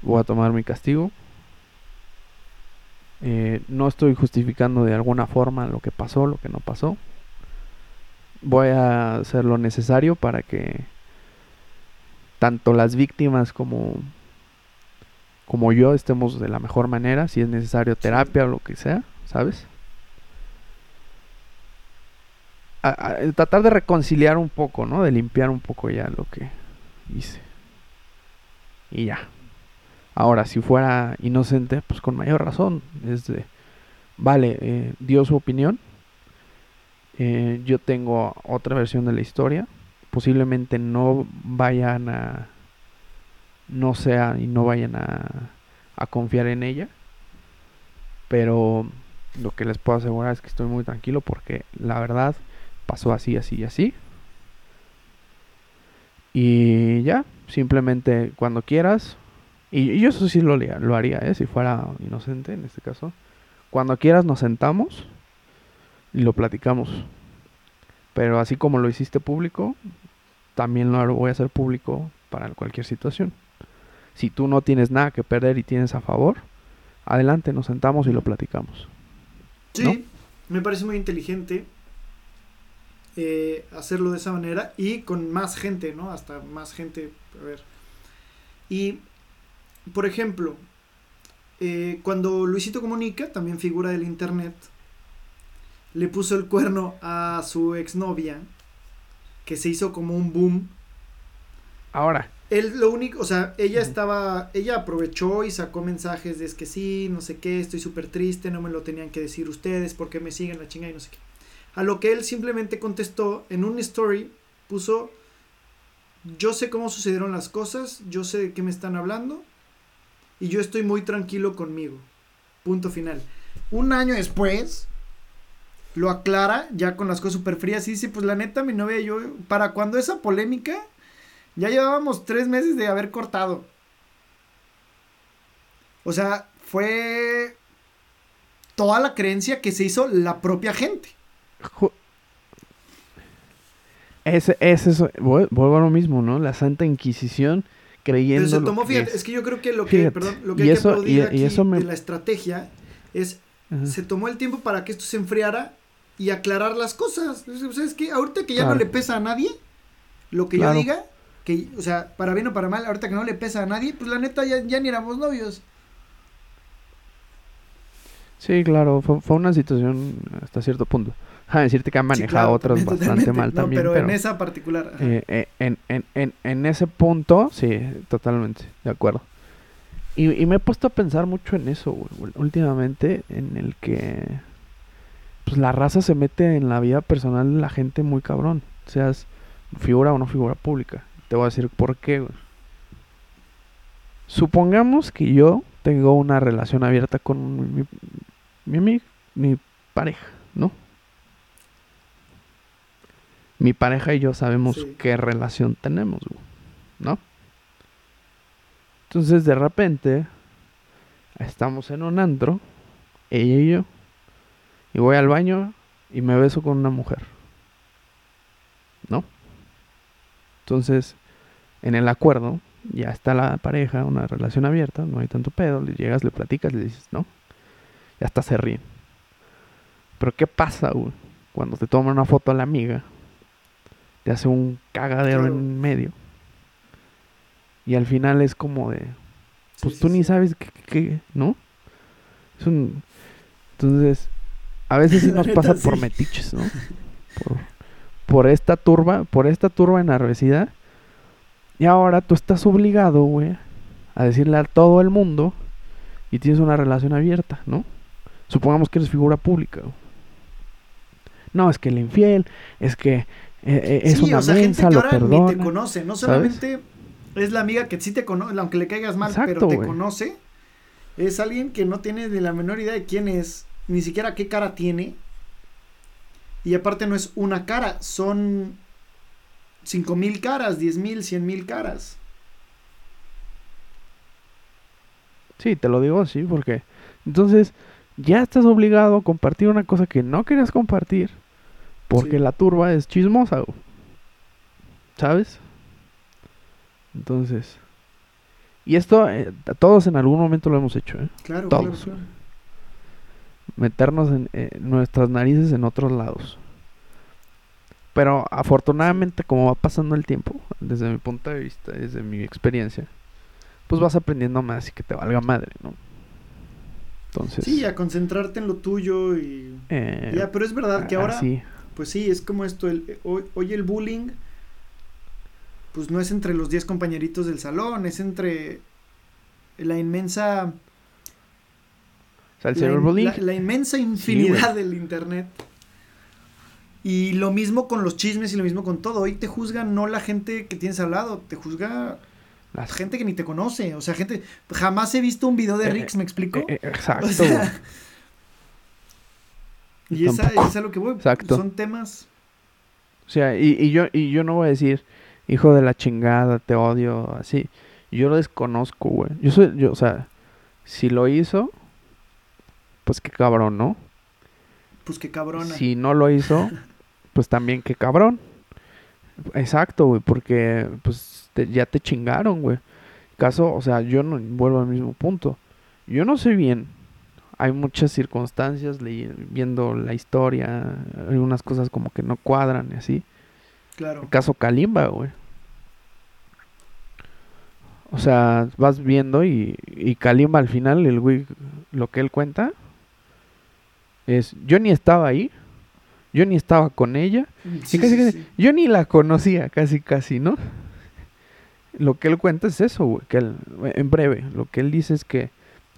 [0.03, 1.11] Voy a tomar mi castigo
[3.25, 6.97] Eh, no estoy justificando de alguna forma lo que pasó lo que no pasó.
[8.43, 10.85] Voy a hacer lo necesario para que
[12.39, 13.95] tanto las víctimas como
[15.47, 19.03] como yo estemos de la mejor manera, si es necesario terapia o lo que sea,
[19.27, 19.67] ¿sabes?
[22.83, 25.05] Tratar de reconciliar un poco, ¿no?
[25.05, 26.51] De limpiar un poco ya lo que
[27.15, 27.41] hice.
[28.91, 29.21] Y ya.
[30.15, 32.83] Ahora, si fuera inocente, pues con mayor razón.
[33.09, 33.31] Es
[34.17, 35.79] vale, eh, dio su opinión.
[37.19, 39.67] Eh, yo tengo otra versión de la historia.
[40.11, 42.49] Posiblemente no vayan a.
[43.69, 45.51] No sea y no vayan a,
[45.97, 46.89] a confiar en ella.
[48.27, 48.87] Pero
[49.41, 52.35] lo que les puedo asegurar es que estoy muy tranquilo porque la verdad
[52.87, 53.95] pasó así, así y así.
[56.33, 59.17] Y ya, simplemente cuando quieras.
[59.71, 61.35] Y, y yo eso sí lo, haría- lo haría, ¿eh?
[61.35, 63.13] si fuera inocente en este caso.
[63.71, 65.07] Cuando quieras nos sentamos
[66.13, 66.91] y lo platicamos.
[68.15, 69.75] Pero así como lo hiciste público,
[70.55, 73.33] también lo voy a hacer público para cualquier situación.
[74.15, 76.37] Si tú no tienes nada que perder y tienes a favor,
[77.07, 78.89] adelante, nos sentamos y lo platicamos.
[79.73, 79.95] Sí, ¿No?
[80.55, 81.65] me parece muy inteligente
[83.17, 86.13] eh, hacerlo de esa manera y con más gente, ¿no?
[86.13, 87.63] Hasta más gente, a ver.
[88.69, 89.01] Y,
[89.93, 90.57] por ejemplo,
[91.61, 94.55] eh, cuando Luisito Comunica, también figura del internet,
[95.95, 98.41] le puso el cuerno a su exnovia,
[99.45, 100.69] que se hizo como un boom.
[101.93, 106.55] Ahora, Él lo único, o sea, ella estaba, ella aprovechó y sacó mensajes de es
[106.55, 109.93] que sí, no sé qué, estoy súper triste, no me lo tenían que decir ustedes,
[109.93, 111.19] porque me siguen la chinga y no sé qué.
[111.75, 114.31] A lo que él simplemente contestó en un story,
[114.69, 115.11] puso,
[116.39, 119.43] yo sé cómo sucedieron las cosas, yo sé de qué me están hablando,
[120.41, 121.99] y yo estoy muy tranquilo conmigo.
[122.65, 123.23] Punto final.
[123.71, 124.89] Un año después,
[125.95, 128.99] lo aclara ya con las cosas súper frías y dice, pues la neta, mi novia
[128.99, 130.87] y yo, para cuando esa polémica,
[131.57, 133.65] ya llevábamos tres meses de haber cortado.
[136.05, 137.57] O sea, fue
[138.75, 141.11] toda la creencia que se hizo la propia gente.
[144.25, 146.39] Ese, ese es, vu- vuelvo a lo mismo, ¿no?
[146.39, 147.65] La Santa Inquisición
[148.05, 149.17] creyendo Pero se tomó, fíjate, es.
[149.17, 149.25] es.
[149.25, 151.15] que yo creo que lo que, Fíjate, perdón, lo que y hay eso- que aplaudir
[151.17, 152.69] y- y aquí eso me- de la estrategia
[153.15, 153.39] es,
[153.71, 153.87] Ajá.
[153.87, 155.75] se tomó el tiempo para que esto se enfriara
[156.19, 157.45] y aclarar las cosas.
[157.49, 158.75] O sea, es que ahorita que ya Claro.
[158.75, 159.51] no le pesa a nadie,
[160.31, 160.75] lo que Claro.
[160.75, 161.05] yo diga,
[161.45, 163.93] que, o sea, para bien o para mal, ahorita que no le pesa a nadie,
[163.95, 165.61] pues la neta ya, ya ni éramos novios.
[168.39, 171.13] Sí, claro, fue, fue una situación hasta cierto punto.
[171.53, 174.05] A decirte que han Sí, manejado claro, otras también, bastante mal No, también, pero, pero,
[174.05, 174.93] en esa particular.
[175.01, 179.21] eh, eh, en, en, en, en ese punto, sí, totalmente, de acuerdo.
[180.17, 184.25] Y, y me he puesto a pensar mucho en eso, güey, últimamente, en el que
[185.45, 189.27] pues la raza se mete en la vida personal de la gente muy cabrón, seas
[189.79, 191.03] figura o no figura pública.
[191.29, 192.33] Te voy a decir por qué, güey.
[194.27, 197.85] Supongamos que yo tengo una relación abierta con mi,
[198.65, 199.01] mi, mi,
[199.35, 199.59] mi
[199.95, 200.71] pareja, ¿no?
[203.63, 204.97] Mi pareja y yo sabemos Sí.
[204.99, 206.41] qué relación tenemos, güey,
[206.99, 207.17] ¿no?
[209.09, 210.27] Entonces de repente
[211.39, 212.59] estamos en un antro,
[213.31, 213.85] ella y yo,
[214.95, 215.75] y voy al baño
[216.13, 217.21] y me beso con una mujer,
[219.09, 219.23] ¿no?
[220.65, 221.15] Entonces,
[221.83, 222.59] en el acuerdo,
[222.93, 226.73] ya está la pareja, una relación abierta, no hay tanto pedo, le llegas, le platicas,
[226.73, 227.27] le dices, ¿no?
[228.19, 228.81] Ya hasta se ríen.
[230.19, 231.13] Pero ¿qué pasa, güey?
[231.53, 233.05] Cuando te toma una foto a la amiga,
[234.25, 235.55] te hace un cagadero Claro.
[235.55, 236.11] en medio.
[237.87, 239.07] Y al final es como de,
[239.81, 240.25] pues Sí, tú sí, ni sí.
[240.25, 240.55] sabes
[240.87, 241.57] qué, ¿no?
[242.61, 243.03] Es un...
[243.73, 244.29] Entonces,
[244.89, 246.63] a veces sí nos pasa por metiches, ¿no?
[247.43, 247.57] Por,
[248.27, 250.69] por esta turba, por esta turba enardecida.
[251.79, 253.57] Y ahora tú estás obligado, güey,
[254.15, 255.53] a decirle a todo el mundo
[256.31, 257.85] y tienes una relación abierta, ¿no?
[258.47, 259.81] Supongamos que eres figura pública.
[259.81, 259.93] güey.
[261.53, 262.47] No, es que el infiel,
[262.79, 263.27] es que
[263.63, 266.05] eh, eh, es Sí, una o sea, gente que ahora ni te conoce.
[266.05, 266.21] No ¿sabes?
[266.61, 266.81] solamente
[267.35, 270.37] es la amiga que sí te conoce, aunque le caigas mal, Exacto, pero te conoce.
[271.17, 274.49] Es alguien que no tiene ni la menor idea de quién es, ni siquiera qué
[274.49, 275.17] cara tiene.
[276.65, 278.79] Y aparte no es una cara, son
[279.85, 282.21] cinco mil caras, diez mil, cien mil caras.
[285.59, 286.83] Sí, te lo digo así porque
[287.25, 287.75] entonces
[288.17, 291.42] ya estás obligado a compartir una cosa que no querías compartir
[292.13, 292.39] porque Sí.
[292.39, 293.77] la turba es chismosa, güey.
[295.17, 295.59] ¿sabes?
[297.15, 297.77] Entonces,
[298.85, 301.29] y esto eh, todos en algún momento lo hemos hecho, ¿eh?
[301.45, 301.83] Claro, Todos.
[302.05, 302.19] claro, claro.
[303.77, 306.59] meternos en eh, nuestras narices en otros lados.
[308.15, 313.07] Pero afortunadamente como va pasando el tiempo, desde mi punto de vista, desde mi experiencia,
[313.87, 315.95] pues vas aprendiendo más y que te valga madre, ¿no?
[317.31, 319.79] Entonces, Sí, a concentrarte en lo tuyo y...
[319.89, 321.37] eh, Ya, pero es verdad que ahora...
[321.37, 321.63] así,
[321.95, 324.29] Pues sí, es como esto, el, eh, hoy, hoy el bullying,
[325.93, 328.81] pues no es entre los 10 compañeritos del salón, es entre
[329.79, 330.73] la inmensa...
[332.59, 335.47] o sea, el la, in- cyberbullying, la- la inmensa infinidad del internet.
[337.05, 339.21] Y lo mismo con los chismes y lo mismo con todo.
[339.23, 342.19] Hoy te juzga no la gente que tienes al lado, te juzga
[342.73, 343.95] las- gente que ni te conoce.
[343.97, 344.43] O sea, gente...
[344.73, 346.61] Jamás he visto un video de Eh, Rix, ¿me explico?
[346.69, 347.27] eh, exacto.
[347.27, 347.69] O sea, güey.
[350.13, 351.15] Y esa, es a lo que voy.
[351.15, 351.57] Exacto.
[351.57, 352.29] Son temas...
[353.27, 355.03] O sea, y, y yo y yo no voy a decir,
[355.49, 357.69] hijo de la chingada, te odio, así.
[358.11, 359.31] Yo lo desconozco, güey.
[359.41, 360.27] Yo soy, yo, o sea,
[360.85, 361.71] si lo hizo,
[363.05, 363.97] pues qué cabrón, ¿no?
[365.05, 365.65] Pues que cabrona.
[365.75, 366.69] Si no lo hizo,
[367.33, 368.39] pues también qué cabrón.
[369.55, 372.79] Exacto, güey, porque pues te- ya te chingaron, güey.
[373.39, 375.57] Caso, o sea, yo no vuelvo al mismo punto.
[376.07, 376.87] Yo no sé bien.
[377.63, 380.97] Hay muchas circunstancias viendo la historia,
[381.29, 383.23] algunas cosas como que no cuadran y así.
[383.95, 384.23] Claro.
[384.23, 385.31] El caso Kalimba, güey.
[388.11, 391.47] O sea, vas viendo y, y Kalimba al final, el güey,
[391.93, 392.73] lo que él cuenta
[394.27, 395.51] es, yo ni estaba ahí,
[396.33, 397.47] yo ni estaba con ella,
[397.85, 400.57] Sí, y casi, sí, yo ni la conocía, casi, casi, ¿no?
[401.99, 403.55] Lo que él cuenta es eso, güey, que él-
[403.95, 405.51] en breve, lo que él dice es que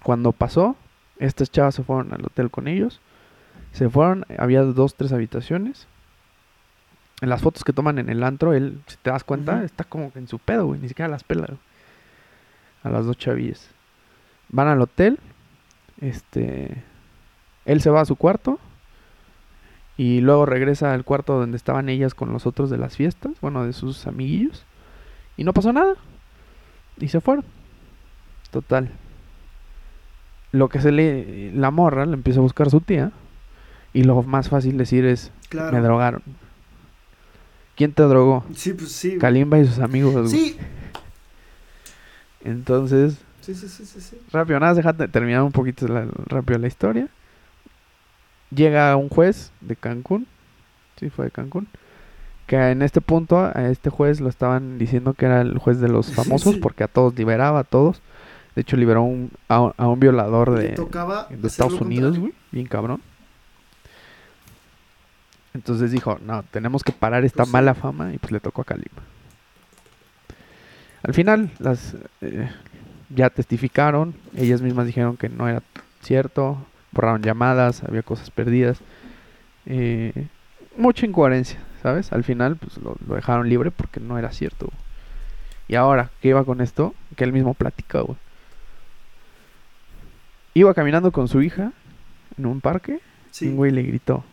[0.03, 0.77] cuando pasó,
[1.19, 3.01] estas chavas se fueron al hotel con ellos,
[3.73, 5.87] se fueron, había dos, tres habitaciones.
[7.21, 10.13] En las fotos que toman en el antro, él, si te das cuenta, está como
[10.15, 11.59] en su pedo, güey, ni siquiera las pela, güey.
[12.83, 13.71] A las dos chavillas.
[14.51, 15.19] Van al hotel,
[16.01, 16.83] este,
[17.65, 18.59] él se va a su cuarto,
[19.97, 23.65] y luego regresa al cuarto donde estaban ellas con los otros de las fiestas, bueno,
[23.65, 24.65] de sus amiguillos.
[25.37, 25.95] Y no pasó nada.
[26.99, 27.45] Y se fueron.
[28.51, 28.91] Total.
[30.55, 31.51] Lo que se le...
[31.53, 33.11] La morra le empieza a buscar a su tía.
[33.93, 35.73] Y lo más fácil decir es, Claro.
[35.73, 36.23] me drogaron.
[37.77, 38.45] ¿Quién te drogó?
[38.55, 39.19] Sí, pues sí.
[39.19, 40.15] Kalimba y sus amigos.
[40.15, 40.29] güey.
[40.29, 40.57] Sí.
[42.45, 44.17] Entonces, Sí, sí, sí, sí, sí.
[44.33, 47.09] rápido, nada, déjate terminar un poquito la, rápido la historia.
[48.55, 50.27] Llega un juez de Cancún,
[50.99, 51.67] sí fue de Cancún,
[52.47, 55.89] que en este punto a este juez lo estaban diciendo que era el juez de
[55.89, 56.61] los famosos Sí.
[56.61, 58.01] porque a todos liberaba, a todos.
[58.55, 60.69] De hecho liberó un- a, un- a un violador de,
[61.49, 63.01] Estados Unidos, güey, bien cabrón.
[65.55, 68.65] Entonces dijo, no, tenemos que parar esta Pues mala fama y pues le tocó a
[68.65, 69.03] Kalimba.
[71.05, 72.51] Al final, las eh,
[73.11, 75.63] ya testificaron, ellas mismas dijeron que no era
[76.03, 76.59] cierto,
[76.93, 78.79] borraron llamadas, había cosas perdidas.
[79.67, 80.27] eh,
[80.77, 82.13] mucha incoherencia, ¿sabes?
[82.13, 84.71] Al final, pues lo, lo dejaron libre porque no era cierto.
[85.69, 86.95] Y ahora, ¿qué iba con esto?
[87.17, 88.19] Que él mismo platica, güey.
[90.55, 91.73] Iba caminando con su hija
[92.39, 94.25] en un parque y Sí, un güey le gritó,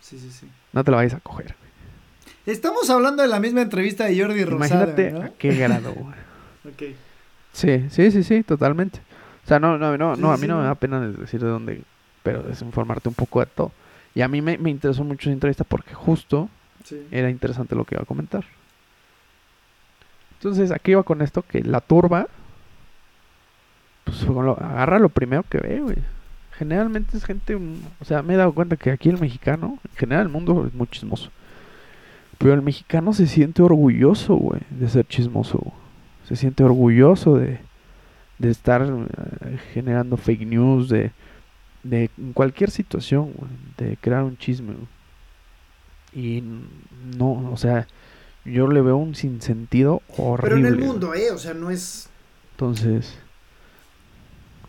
[0.00, 0.48] sí, sí, sí.
[0.72, 1.54] no te la vayas a coger.
[2.46, 5.22] Estamos hablando de la misma entrevista de Jordi Rosada, Imagínate ¿no?
[5.22, 6.14] a qué grado, güey.
[6.66, 6.82] Ok.
[7.52, 9.00] Sí, sí, sí, sí, totalmente.
[9.44, 11.40] O sea, no, no, no, Sí, no a sí, mí no me da pena decir
[11.42, 11.82] de dónde,
[12.22, 13.70] pero es informarte un poco de todo.
[14.14, 16.48] Y a mí me, me interesó mucho esa entrevista porque justo
[16.84, 17.06] Sí.
[17.10, 18.44] era interesante lo que iba a comentar.
[20.38, 22.28] Entonces, aquí iba con esto que la turba,
[24.04, 25.96] pues lo, agarra lo primero que ve, güey.
[26.52, 29.96] Generalmente es gente, mm, o sea, me he dado cuenta que aquí el mexicano, en
[29.96, 31.30] general el mundo es muy chismoso.
[32.38, 35.72] Pero el mexicano se siente orgulloso, güey, de ser chismoso.
[36.28, 37.58] Se siente orgulloso de,
[38.38, 41.12] de estar eh, generando fake news, de,
[41.82, 44.74] de cualquier situación, güey, de crear un chisme.
[46.12, 46.42] Y
[47.16, 47.86] no, o sea,
[48.44, 50.56] yo le veo un sinsentido horrible.
[50.56, 51.30] Pero en el mundo, ¿eh?
[51.32, 52.08] O sea, no es...
[52.52, 53.18] Entonces...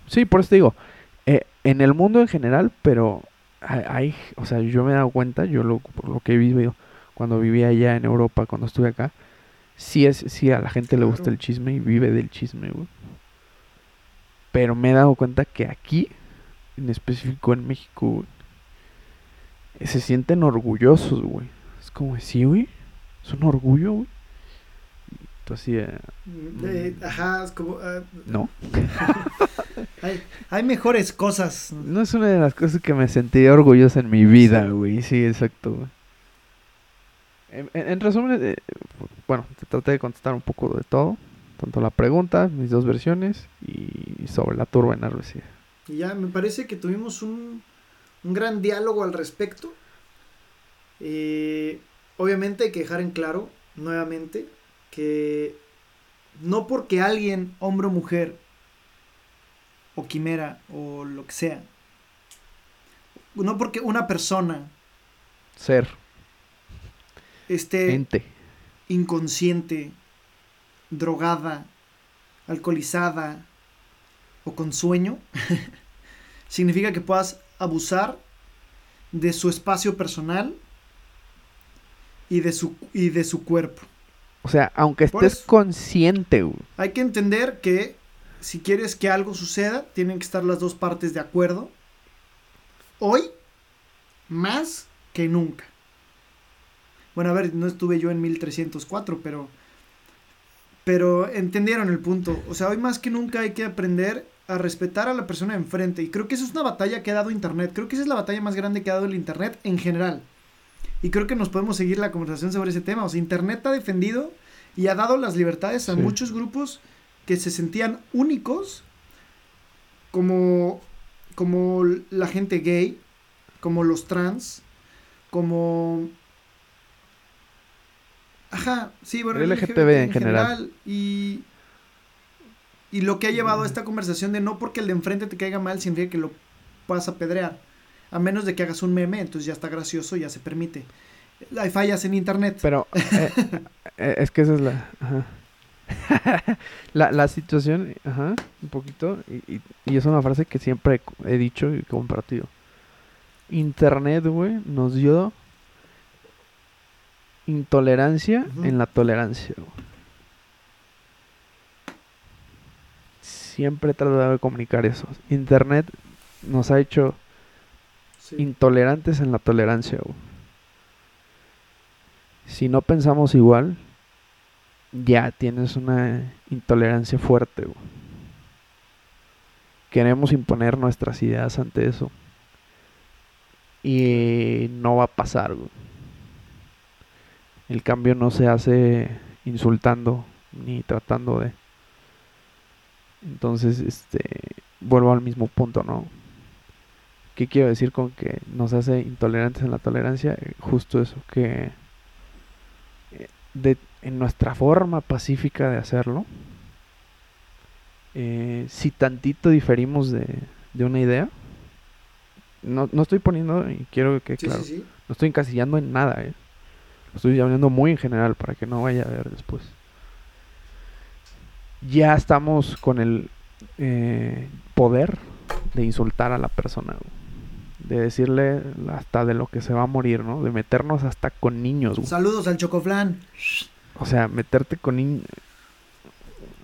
[0.07, 0.75] Sí, por eso te digo,
[1.25, 3.23] eh, en el mundo en general, pero
[3.61, 6.75] hay, o sea, yo me he dado cuenta, yo lo, por lo que he vivido
[7.13, 9.11] cuando vivía allá en Europa, cuando estuve acá,
[9.75, 12.87] sí, es, sí a la gente le gusta el chisme y vive del chisme, güey.
[14.51, 16.09] Pero me he dado cuenta que aquí,
[16.77, 18.25] en específico en México,
[19.83, 21.47] se sienten orgullosos, güey.
[21.81, 22.69] Es como, sí, güey,
[23.23, 24.07] es un orgullo, güey.
[25.53, 27.77] Así, eh, ajá, es como...
[27.81, 28.49] Ah, no.
[30.01, 31.71] hay, hay, mejores cosas.
[31.71, 35.01] No es una de las cosas que me sentí orgulloso en mi vida, güey.
[35.01, 35.88] Sí, exacto, güey.
[37.73, 38.55] En, resumen, eh,
[39.27, 41.17] bueno, te traté de contestar un poco de todo.
[41.58, 45.45] Tanto la pregunta, mis dos versiones, y sobre la turba enardecida.
[45.88, 47.62] Y ya, me parece que tuvimos un,
[48.25, 49.73] un gran diálogo al respecto.
[50.99, 51.79] Eh,
[52.17, 54.47] obviamente hay que dejar en claro, nuevamente,
[54.95, 55.58] que
[56.41, 58.39] no porque alguien, hombre o mujer,
[59.93, 61.63] o quimera, o lo que sea,
[63.36, 64.71] no porque una persona,
[65.58, 65.89] ser,
[67.49, 68.08] esté
[68.88, 69.91] inconsciente,
[70.89, 71.65] drogada,
[72.47, 73.45] alcoholizada
[74.45, 75.19] o con sueño,
[76.47, 78.17] significa que puedas abusar
[79.12, 80.55] de su espacio personal
[82.29, 83.81] y de su, y de su cuerpo.
[84.45, 86.47] O sea, aunque estés consciente.
[86.77, 87.95] Hay que entender que
[88.41, 91.71] si quieres que algo suceda, tienen que estar las dos partes de acuerdo.
[92.99, 93.23] Hoy,
[94.29, 95.65] más que nunca.
[97.15, 99.47] Bueno, a ver, no estuve yo en 1304, pero
[100.84, 102.39] pero entendieron el punto.
[102.47, 106.03] O sea, hoy más que nunca hay que aprender a respetar a la persona enfrente.
[106.03, 107.71] Y creo que esa es una batalla que ha dado Internet.
[107.73, 110.21] Creo que esa es la batalla más grande que ha dado el Internet en general.
[111.05, 113.03] Y creo que nos podemos seguir la conversación sobre ese tema.
[113.03, 114.33] O sea, Internet ha defendido
[114.75, 116.79] y ha dado las libertades a muchos grupos
[117.27, 118.83] que se sentían únicos,
[120.09, 120.81] como,
[121.35, 122.97] como la gente gay,
[123.59, 124.63] como los trans,
[125.29, 126.09] como
[128.49, 130.71] Ajá, sí, bueno, el LGTB en, general.
[130.87, 131.43] Y,
[132.91, 135.37] y lo que ha llevado a esta conversación de no porque el de enfrente te
[135.37, 136.31] caiga mal significa que lo
[136.87, 137.59] puedas apedrear.
[138.15, 140.86] A menos de que hagas un meme, entonces ya está gracioso, ya se permite.
[141.60, 142.60] Hay fallas en internet.
[142.62, 143.30] Pero eh,
[143.97, 144.88] eh, es que esa es la...
[146.93, 151.75] la, la situación, ajá, un poquito, y, y, es una frase que siempre he dicho
[151.75, 152.47] y compartido.
[153.49, 155.34] Internet, güey, nos dio
[157.47, 159.56] intolerancia en la tolerancia.
[163.19, 165.06] Siempre he tratado de comunicar eso.
[165.30, 165.86] Internet
[166.47, 167.13] nos ha hecho
[168.33, 169.99] intolerantes en la tolerancia.
[172.45, 173.77] Si no pensamos igual,
[174.91, 177.67] ya tienes una intolerancia fuerte.
[179.89, 182.11] Queremos imponer nuestras ideas ante eso.
[183.83, 185.55] Y no va a pasar.
[187.67, 189.09] El cambio no se hace
[189.43, 191.51] insultando ni tratando de.
[193.23, 194.21] Entonces, este,
[194.79, 196.05] vuelvo al mismo punto, ¿no?
[197.35, 200.37] ¿Qué quiero decir con que nos hace intolerantes en la tolerancia?
[200.59, 201.71] Justo eso, que
[203.11, 206.25] eh, de, en nuestra forma pacífica de hacerlo,
[208.13, 210.25] eh, si tantito diferimos de,
[210.73, 211.29] de una idea,
[212.63, 214.61] no, no, estoy poniendo, y quiero que, claro,
[215.07, 216.33] no estoy encasillando en nada, ¿eh?
[217.15, 219.63] Estoy hablando muy en general para que no vaya a ver después.
[221.81, 223.29] Ya estamos con el
[223.77, 225.17] eh, poder
[225.73, 226.95] de insultar a la persona,
[227.88, 228.61] de decirle
[228.91, 230.43] hasta de lo que se va a morir, ¿no?
[230.43, 231.99] De meternos hasta con niños.
[232.03, 233.19] Saludos al chocoflan.
[233.99, 235.23] O sea, meterte con niños.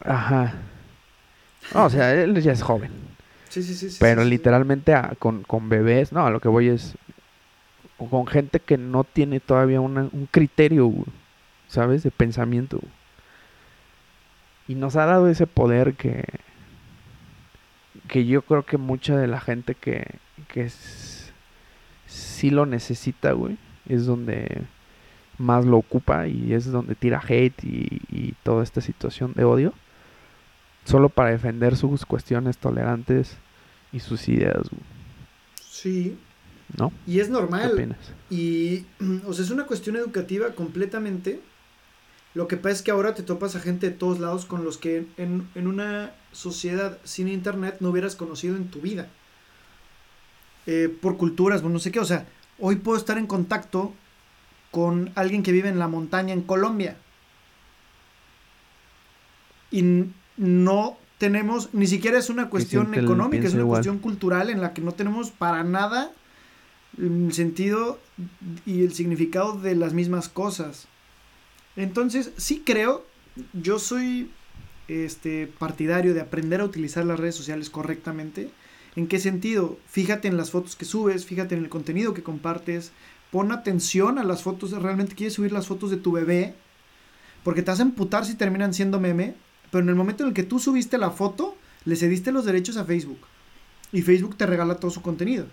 [0.03, 0.55] Ajá.
[1.73, 2.91] o sea, él ya es joven.
[3.49, 3.97] Sí, sí, sí.
[3.99, 6.95] Pero literalmente con, con bebés, no, a lo que voy es
[7.97, 10.91] con gente que no tiene todavía un criterio,
[11.67, 12.01] ¿sabes?
[12.01, 12.79] De pensamiento.
[14.67, 16.25] Y nos ha dado ese poder que,
[18.07, 20.05] que yo creo que mucha de la gente que,
[20.47, 20.69] que
[22.07, 24.63] sí lo necesita, güey, es donde
[25.37, 29.73] más lo ocupa y es donde tira hate y, y toda esta situación de odio.
[30.85, 33.37] Solo para defender sus cuestiones tolerantes
[33.91, 34.81] y sus ideas, güey.
[35.61, 36.17] Sí.
[36.77, 36.91] ¿no?
[37.07, 37.95] Y es ¿Qué normal.
[38.29, 38.85] Y,
[39.25, 41.39] o sea, es una cuestión educativa completamente.
[42.33, 44.77] Lo que pasa es que ahora te topas a gente de todos lados con los
[44.77, 49.09] que en, en una sociedad sin internet no hubieras conocido en tu vida.
[50.67, 51.99] Eh, por culturas, bueno, no sé qué.
[51.99, 52.27] O sea,
[52.59, 53.93] hoy puedo estar en contacto
[54.71, 56.97] con alguien que vive en la montaña en Colombia.
[59.71, 60.05] Y
[60.37, 63.77] no tenemos, ni siquiera es una cuestión económica, es una igual.
[63.77, 66.11] cuestión cultural en la que no tenemos para nada
[66.97, 67.99] el sentido
[68.65, 70.87] y el significado de las mismas cosas.
[71.75, 73.05] Entonces, sí creo,
[73.53, 74.31] yo soy
[74.87, 78.49] este partidario de aprender a utilizar las redes sociales correctamente.
[78.95, 79.77] ¿En qué sentido?
[79.87, 82.91] Fíjate en las fotos que subes, fíjate en el contenido que compartes,
[83.31, 86.55] pon atención a las fotos, realmente quieres subir las fotos de tu bebé,
[87.43, 89.35] porque te vas a emputar si terminan siendo meme,
[89.71, 92.77] pero en el momento en el que tú subiste la foto, le cediste los derechos
[92.77, 93.19] a Facebook
[93.91, 95.45] y Facebook te regala todo su contenido.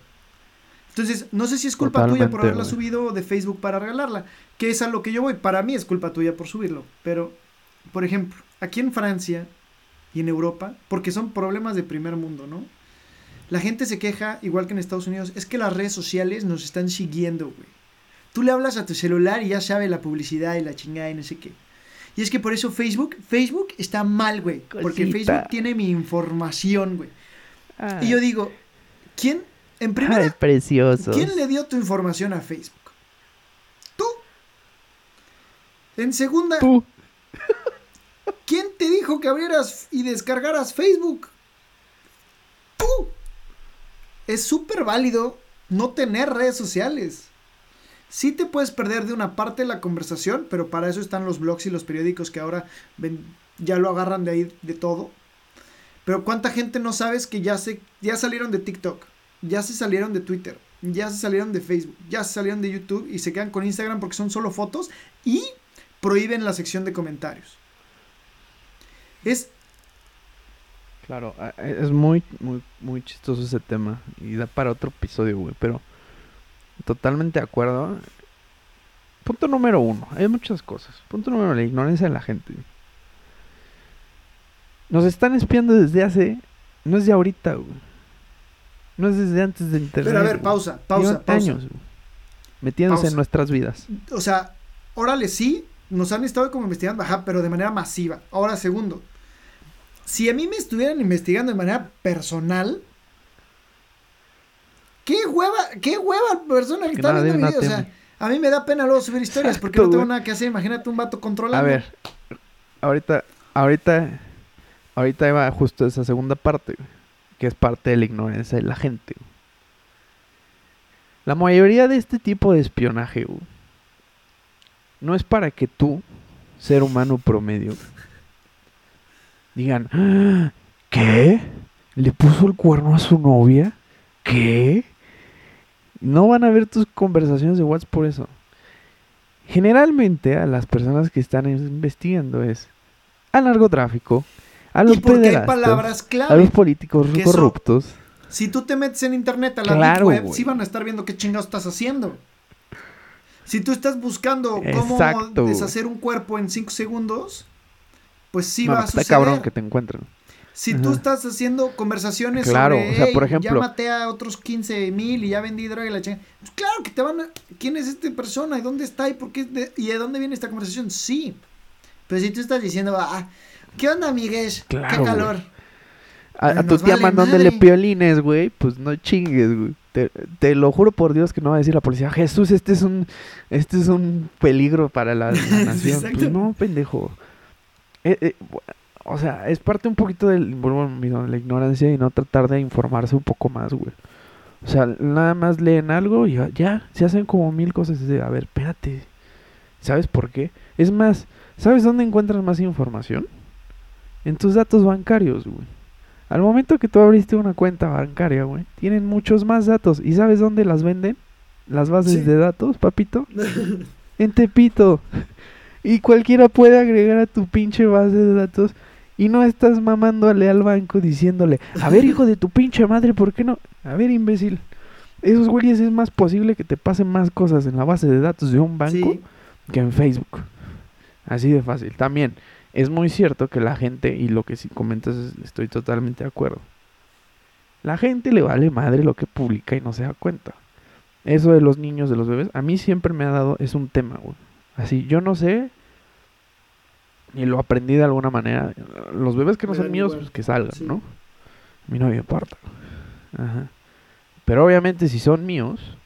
[0.91, 4.27] Entonces, no sé si es culpa tuya por haberla subido de Facebook para regalarla,
[4.57, 5.35] que es a lo que yo voy.
[5.35, 7.33] Para mí es culpa tuya por subirlo, pero,
[7.93, 9.47] por ejemplo, aquí en Francia
[10.13, 12.65] y en Europa, porque son problemas de primer mundo, ¿no?
[13.51, 16.65] La gente se queja, igual que en Estados Unidos, es que las redes sociales nos
[16.65, 17.69] están siguiendo, güey.
[18.33, 21.15] Tú le hablas a tu celular y ya sabe la publicidad y la chingada y
[21.15, 21.53] no sé qué.
[22.15, 24.61] Y es que por eso Facebook, Facebook está mal, güey.
[24.61, 25.07] Porque.
[25.07, 27.11] Facebook tiene mi información, güey.
[28.03, 28.53] Y yo digo,
[29.17, 29.45] ¿quién?
[29.81, 31.15] En primera, ay, preciosos.
[31.15, 32.91] ¿quién le dio tu información a Facebook?
[33.97, 34.05] Tú.
[35.97, 36.85] En segunda, Tú.
[38.47, 41.29] ¿quién te dijo que abrieras y descargaras Facebook?
[42.77, 43.09] Tú.
[44.29, 45.37] Es súper válido
[45.69, 47.25] no tener redes sociales.
[48.09, 51.41] Sí te puedes perder de una parte de la conversación, pero para eso están los
[51.41, 52.67] blogs y los periódicos que ahora
[52.97, 53.25] ven-
[53.59, 55.11] ya lo agarran de ahí de todo.
[56.05, 59.05] Pero cuánta gente no sabes que ya se ya salieron de TikTok,
[59.43, 63.07] ya se salieron de Twitter, ya se salieron de Facebook, ya se salieron de YouTube
[63.11, 64.89] y se quedan con Instagram porque son solo fotos
[65.25, 65.45] y
[66.01, 67.59] prohíben la sección de comentarios.
[69.25, 69.49] Es
[71.09, 75.55] Claro, e- es muy, muy, muy chistoso ese tema y da para otro episodio, güey,
[75.59, 75.81] pero
[76.85, 77.99] totalmente de acuerdo.
[79.25, 80.95] Punto número uno, hay muchas cosas.
[81.09, 82.55] Punto número uno, la ignorancia de la gente.
[84.91, 86.39] Nos están espiando desde hace,
[86.85, 87.67] no es de ahorita, güey.
[88.97, 90.13] No es desde antes de internet.
[90.13, 91.33] Pero a ver, pausa, pausa, pausa.
[91.51, 91.81] años, güey,
[92.61, 93.11] metiéndose Pausa.
[93.13, 93.87] en nuestras vidas.
[94.13, 94.55] O sea,
[94.95, 98.21] órale, sí, nos han estado como investigando, ajá, pero de manera masiva.
[98.31, 99.03] Ahora, segundo,
[100.09, 102.81] si a mí me estuvieran investigando de manera personal,
[105.05, 107.65] qué hueva, qué hueva persona que Que está viendo no videos.
[107.65, 110.31] O sea, a mí me da pena luego subir historias porque no tengo nada que
[110.31, 110.49] hacer.
[110.49, 111.59] Imagínate un vato controlando.
[111.59, 111.85] A ver,
[112.81, 114.19] ahorita, ahorita,
[114.95, 116.77] ahorita iba justo esa segunda parte,
[117.39, 119.15] que es parte de la ignorancia de la gente.
[121.27, 123.41] La mayoría de este tipo de espionaje, güey,
[125.03, 126.03] no es para que tú,
[126.59, 127.77] ser humano promedio,
[129.59, 130.53] digan, "Ah,
[130.89, 131.41] ¿qué?
[131.97, 133.73] ¿Le puso el cuerno a su novia?
[134.23, 134.85] ¿Qué?
[136.01, 138.29] No van a ver tus conversaciones de WhatsApp por eso.
[139.47, 142.69] Generalmente a las personas que están investigando es
[143.33, 144.25] al narcotráfico,
[144.73, 147.95] a los pederastas, a los políticos eso- corruptos.
[148.29, 150.35] Si tú te metes en internet a la Claro, web, güey.
[150.35, 152.17] sí van a estar viendo qué chingados estás haciendo.
[153.45, 157.47] Si tú estás buscando cómo Exacto, deshacer un cuerpo en 5 segundos,
[158.31, 159.07] pues sí No, va a está suceder.
[159.09, 160.03] cabrón que te encuentren.
[160.53, 160.97] Si tú Ajá.
[160.97, 164.91] estás haciendo conversaciones Claro, sobre, o sea, por "Hey, ejemplo- ya maté a otros 15
[164.91, 166.23] mil y ya vendí droga y la chingada.
[166.41, 167.29] Pues claro que te van a...
[167.61, 168.59] ¿Quién es esta persona?
[168.59, 169.09] ¿Y dónde está?
[169.09, 169.45] ¿Y por qué?
[169.45, 170.91] de- ¿Y de dónde viene esta conversación?
[170.91, 171.37] Sí.
[172.09, 173.29] Pero si tú estás diciendo, ah,
[173.77, 174.51] ¿qué onda, Miguel?
[174.67, 175.37] Claro, ¿Qué calor?
[176.41, 179.75] A, a tu tía vale mandándole piolines, güey, pues no chingues, güey.
[179.93, 182.73] Te, te lo juro por Dios que no va a decir la policía, Jesús, este
[182.73, 183.07] es un,
[183.51, 186.01] este es un peligro para la, la nación.
[186.15, 187.11] Pues no, pendejo.
[188.05, 188.35] Eh, eh,
[189.05, 193.17] o sea, es parte un poquito del, de la ignorancia y no tratar de informarse
[193.17, 193.93] un poco más, güey.
[194.65, 198.21] O sea, nada más leen algo y ya, ya, se hacen como mil cosas de,
[198.23, 199.03] a ver, espérate.
[199.81, 200.51] ¿Sabes por qué?
[200.77, 201.27] Es más,
[201.57, 203.27] ¿sabes dónde encuentras más información?
[204.25, 205.67] En tus datos bancarios, güey.
[206.29, 210.01] Al momento que tú abriste una cuenta bancaria, güey, tienen muchos más datos.
[210.05, 211.17] ¿Y sabes dónde las venden?
[211.69, 212.21] Las bases Sí.
[212.21, 213.27] de datos, papito.
[214.19, 215.01] En Tepito.
[215.83, 218.73] Y cualquiera puede agregar a tu pinche base de datos.
[219.17, 223.33] Y no estás mamándole al banco diciéndole, a ver, hijo de tu pinche madre, ¿por
[223.33, 223.59] qué no?
[223.83, 224.61] A ver, imbécil.
[225.23, 228.53] Esos güeyes es más posible que te pasen más cosas en la base de datos
[228.53, 229.21] de un banco Sí.
[229.73, 230.43] que en Facebook.
[231.27, 231.93] Así de fácil.
[231.97, 232.35] También
[232.73, 236.61] es muy cierto que la gente, y lo que si comentas estoy totalmente de acuerdo.
[237.83, 240.55] La gente le vale madre lo que publica y no se da cuenta.
[241.25, 243.89] Eso de los niños, de los bebés, a mí siempre me ha dado, es un
[243.89, 244.37] tema, güey.
[244.79, 245.71] Así, yo no sé,
[247.35, 248.73] y lo aprendí de alguna manera.
[249.13, 251.03] Los bebés que no son míos, pues que salgan, ¿no?
[251.87, 252.57] A mí no me importa.
[253.37, 253.69] Ajá.
[254.45, 255.97] Pero obviamente si son míos,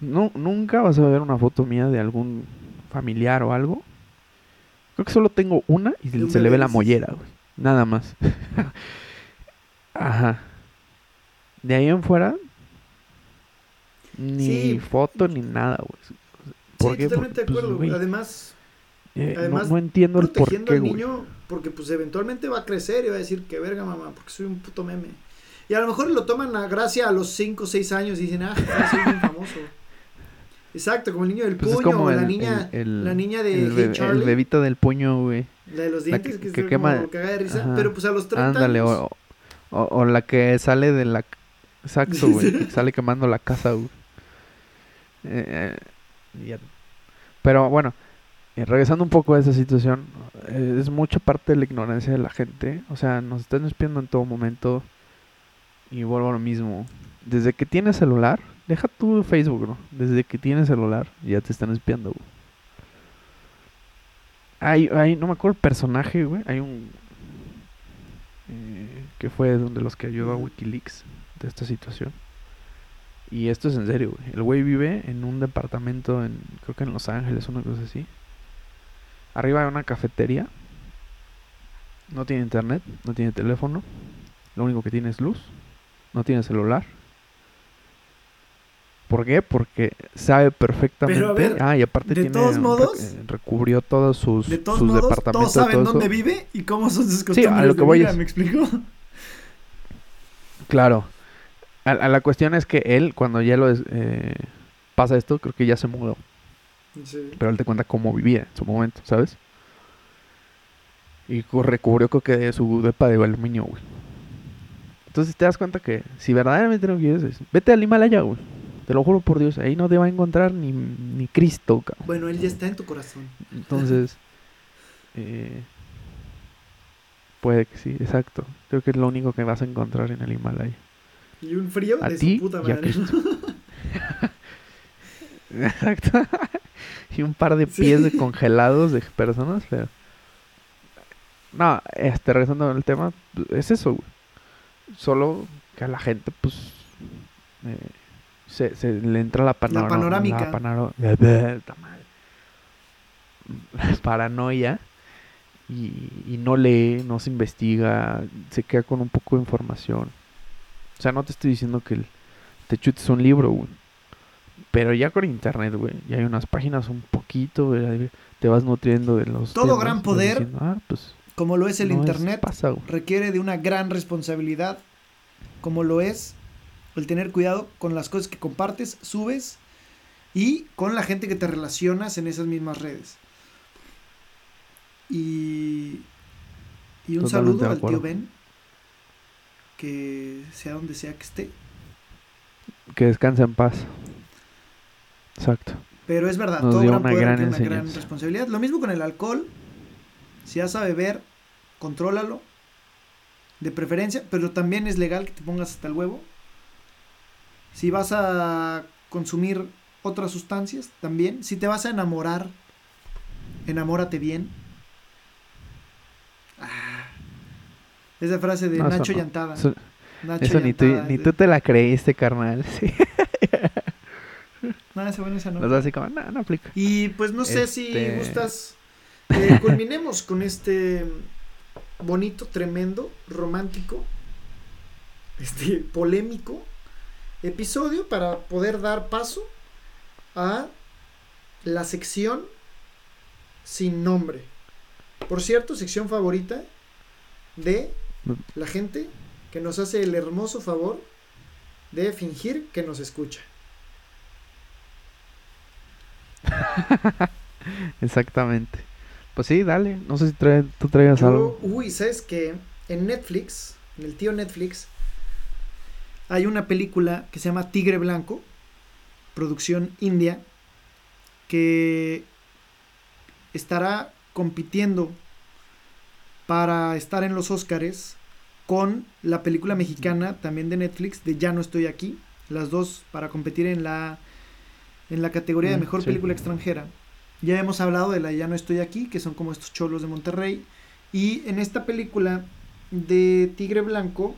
[0.00, 2.44] no, nunca vas a ver una foto mía de algún
[2.92, 3.82] familiar o algo.
[4.94, 7.28] Creo que solo tengo una y se, le ve la mollera, güey.
[7.56, 8.14] Nada más.
[9.94, 10.40] Ajá.
[11.62, 12.36] De ahí en fuera,
[14.16, 16.18] ni foto ni nada, güey.
[16.78, 17.94] Sí, totalmente de pues, acuerdo.
[17.94, 18.54] Además,
[19.14, 23.04] eh, Además, no, entiendo el por qué, al niño porque pues eventualmente va a crecer
[23.04, 25.08] y va a decir que verga mamá, porque soy un puto meme.
[25.68, 28.22] Y a lo mejor lo toman a gracia a los 5 o 6 años y
[28.22, 28.54] dicen, ah,
[28.90, 29.60] soy muy famoso.
[30.72, 34.20] Exacto, como el niño del pues puño o la niña, la niña de el, Charlie.
[34.20, 35.46] El bebito del puño, güey.
[35.74, 36.96] La de los dientes, que, que, que quema.
[36.96, 37.72] Como caga de risa.
[37.74, 39.10] Pero pues a los 30 Ándale, o,
[39.70, 41.24] o, la que sale de la...
[41.82, 42.66] Exacto, güey.
[42.70, 43.88] sale quemando la casa, güey.
[45.24, 45.76] Eh,
[47.42, 47.94] pero bueno,
[48.56, 50.06] eh, regresando un poco a esa situación,
[50.48, 52.82] eh, es mucha parte de la ignorancia de la gente.
[52.90, 54.82] O sea, nos están espiando en todo momento.
[55.90, 56.84] Y vuelvo a lo mismo.
[57.24, 59.78] Desde que tienes celular, deja tu Facebook, ¿no?
[59.90, 62.12] Desde que tienes celular, ya te están espiando.
[64.60, 66.42] Hay, hay, no me acuerdo el personaje, güey.
[66.46, 66.90] Hay un.
[68.50, 71.04] Eh, que fue de los que ayudó a Wikileaks
[71.40, 72.12] de esta situación.
[73.30, 74.32] Y esto es en serio, güey.
[74.32, 78.06] El güey vive en un departamento en, creo que en Los Ángeles, una cosa así.
[79.34, 80.46] Arriba hay una cafetería.
[82.08, 83.82] No tiene internet, no tiene teléfono.
[84.56, 85.38] Lo único que tiene es luz.
[86.14, 86.84] No tiene celular.
[89.08, 89.40] ¿Por qué?
[89.40, 91.56] Porque sabe perfectamente.
[91.60, 95.52] ah, y aparte de todos modos, recubrió todos sus, de todos modos, departamentos.
[95.52, 98.22] Todos saben dónde vive y cómo son sus costumbres sí, a lo que voy ¿me
[98.22, 98.68] explico?
[100.68, 101.04] Claro.
[101.88, 104.34] A, la cuestión es que él, cuando ya lo eh,
[104.94, 106.16] pasa esto, creo que ya se mudó.
[107.38, 109.36] Pero él te cuenta cómo vivía en su momento, ¿sabes?
[111.28, 113.82] Y recubrió creo que de su depa de aluminio, güey.
[115.06, 118.38] Entonces te das cuenta que si verdaderamente no quieres, vete al Himalaya, güey.
[118.86, 122.06] Te lo juro por Dios, ahí no te va a encontrar ni, ni Cristo, cabrón.
[122.06, 123.28] Bueno, él ya está en tu corazón.
[123.52, 124.16] Entonces,
[125.14, 125.62] eh,
[127.40, 128.44] puede que sí, exacto.
[128.68, 130.74] Creo que es lo único que vas a encontrar en el Himalaya.
[131.40, 132.92] Y un frío de su puta madre.
[135.50, 136.22] Exacto.
[137.16, 139.88] y un par de pies de congelados de personas, pero...
[141.52, 143.12] No, este, regresando al tema,
[143.50, 144.08] es eso, güey.
[144.96, 146.72] Solo que a la gente, pues...
[147.66, 147.78] Eh,
[148.46, 150.38] se, se, le entra la, la panorámica.
[150.40, 150.50] La
[154.02, 154.78] paranoia.
[155.68, 160.10] Y, y, no lee, no se investiga, se queda con un poco de información.
[160.98, 162.02] O sea, no te estoy diciendo que
[162.66, 163.68] te chutes un libro, güey.
[164.70, 169.16] Pero ya con internet, güey, ya hay unas páginas un poquito, güey, te vas nutriendo
[169.16, 169.52] de los...
[169.52, 172.40] Todo gran poder, ah, pues, como lo es el internet,
[172.88, 174.78] requiere de una gran responsabilidad,
[175.60, 176.34] como lo es
[176.96, 179.56] el tener cuidado con las cosas que compartes, subes
[180.34, 183.18] y con la gente que te relacionas en esas mismas redes.
[185.08, 186.00] Y,
[187.06, 188.28] y un saludo al tío Ben,
[189.78, 191.50] que sea donde sea que esté.
[192.94, 193.74] Que descanse en paz.
[195.36, 195.72] Exacto.
[196.06, 198.48] Pero es verdad, todo gran una, gran, una gran responsabilidad.
[198.48, 199.46] Lo mismo con el alcohol.
[200.44, 201.22] Si vas a beber,
[201.78, 202.42] contrólalo.
[203.60, 206.20] De preferencia, pero también es legal que te pongas hasta el huevo.
[207.72, 209.68] Si vas a consumir
[210.02, 211.44] otras sustancias, también.
[211.44, 212.48] Si te vas a enamorar,
[213.66, 214.48] enamórate bien.
[218.20, 219.54] Esa frase de Nacho Llantada.
[220.40, 222.64] Eso, ni, tú, ni tú te la creíste, carnal.
[224.60, 224.72] Sí.
[224.94, 225.76] No, esa, bueno, esa no.
[225.76, 226.72] así como, no, no aplica.
[226.74, 228.74] Y pues no sé si este gustas.
[229.28, 231.06] Eh, culminemos con este
[232.00, 234.04] bonito, tremendo, romántico,
[235.38, 236.64] este polémico
[237.42, 239.42] episodio para poder dar paso
[240.34, 240.66] a
[241.64, 242.42] la sección
[243.64, 244.42] sin nombre.
[245.28, 246.62] Por cierto, sección favorita
[247.56, 247.92] de
[248.54, 249.08] la gente
[249.52, 251.00] que nos hace el hermoso favor
[251.92, 253.40] de fingir que nos escucha.
[258.00, 258.78] Exactamente.
[259.34, 259.98] Pues sí, dale.
[260.08, 260.34] No sé si
[260.78, 261.58] tú traigas algo.
[261.62, 262.54] Uy, ¿sabes que
[262.88, 264.88] En Netflix, en el tío Netflix,
[266.28, 268.42] hay una película que se llama Tigre Blanco,
[269.34, 270.40] producción india,
[271.48, 272.24] que
[273.54, 275.10] estará compitiendo
[276.46, 278.17] para estar en los Óscares
[278.68, 282.18] con la película mexicana también de Netflix de Ya no estoy aquí,
[282.50, 284.18] las dos para competir en la
[285.10, 286.06] en la categoría de Mm, mejor sí.
[286.06, 286.86] película extranjera.
[287.40, 290.08] Ya hemos hablado de la Ya no estoy aquí, que son como estos cholos de
[290.08, 290.66] Monterrey,
[291.12, 292.44] y en esta película
[292.90, 294.36] de Tigre Blanco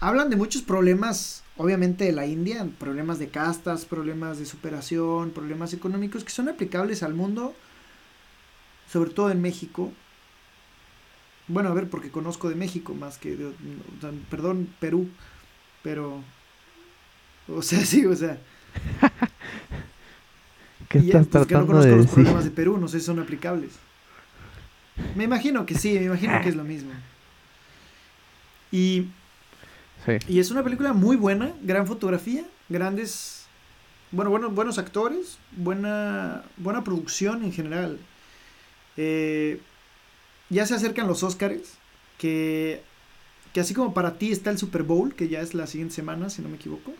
[0.00, 5.72] hablan de muchos problemas, obviamente de la India, problemas de castas, problemas de superación, problemas
[5.72, 7.54] económicos que son aplicables al mundo,
[8.90, 9.92] sobre todo en México.
[11.50, 13.52] Bueno, a ver, porque conozco de México más que de, o
[14.00, 15.08] sea, perdón, Perú,
[15.82, 16.22] pero
[17.48, 18.38] o sea, sí, o sea,
[20.88, 22.14] ¿Qué estás pues, que no tratando conozco de los decir?
[22.14, 23.72] problemas de Perú, no sé si son aplicables.
[25.14, 26.90] Me imagino que sí, me imagino que es lo mismo.
[28.70, 29.08] Y
[30.04, 30.12] Sí.
[30.28, 33.46] Y es una película muy buena, gran fotografía, grandes,
[34.10, 37.98] bueno, bueno buenos actores, buena, buena producción en general.
[38.96, 39.60] Eh,
[40.50, 41.62] ya se acercan los Oscars,
[42.18, 42.82] que,
[43.54, 46.28] que así como para ti está el Super Bowl, que ya es la siguiente semana,
[46.30, 46.92] si no me equivoco.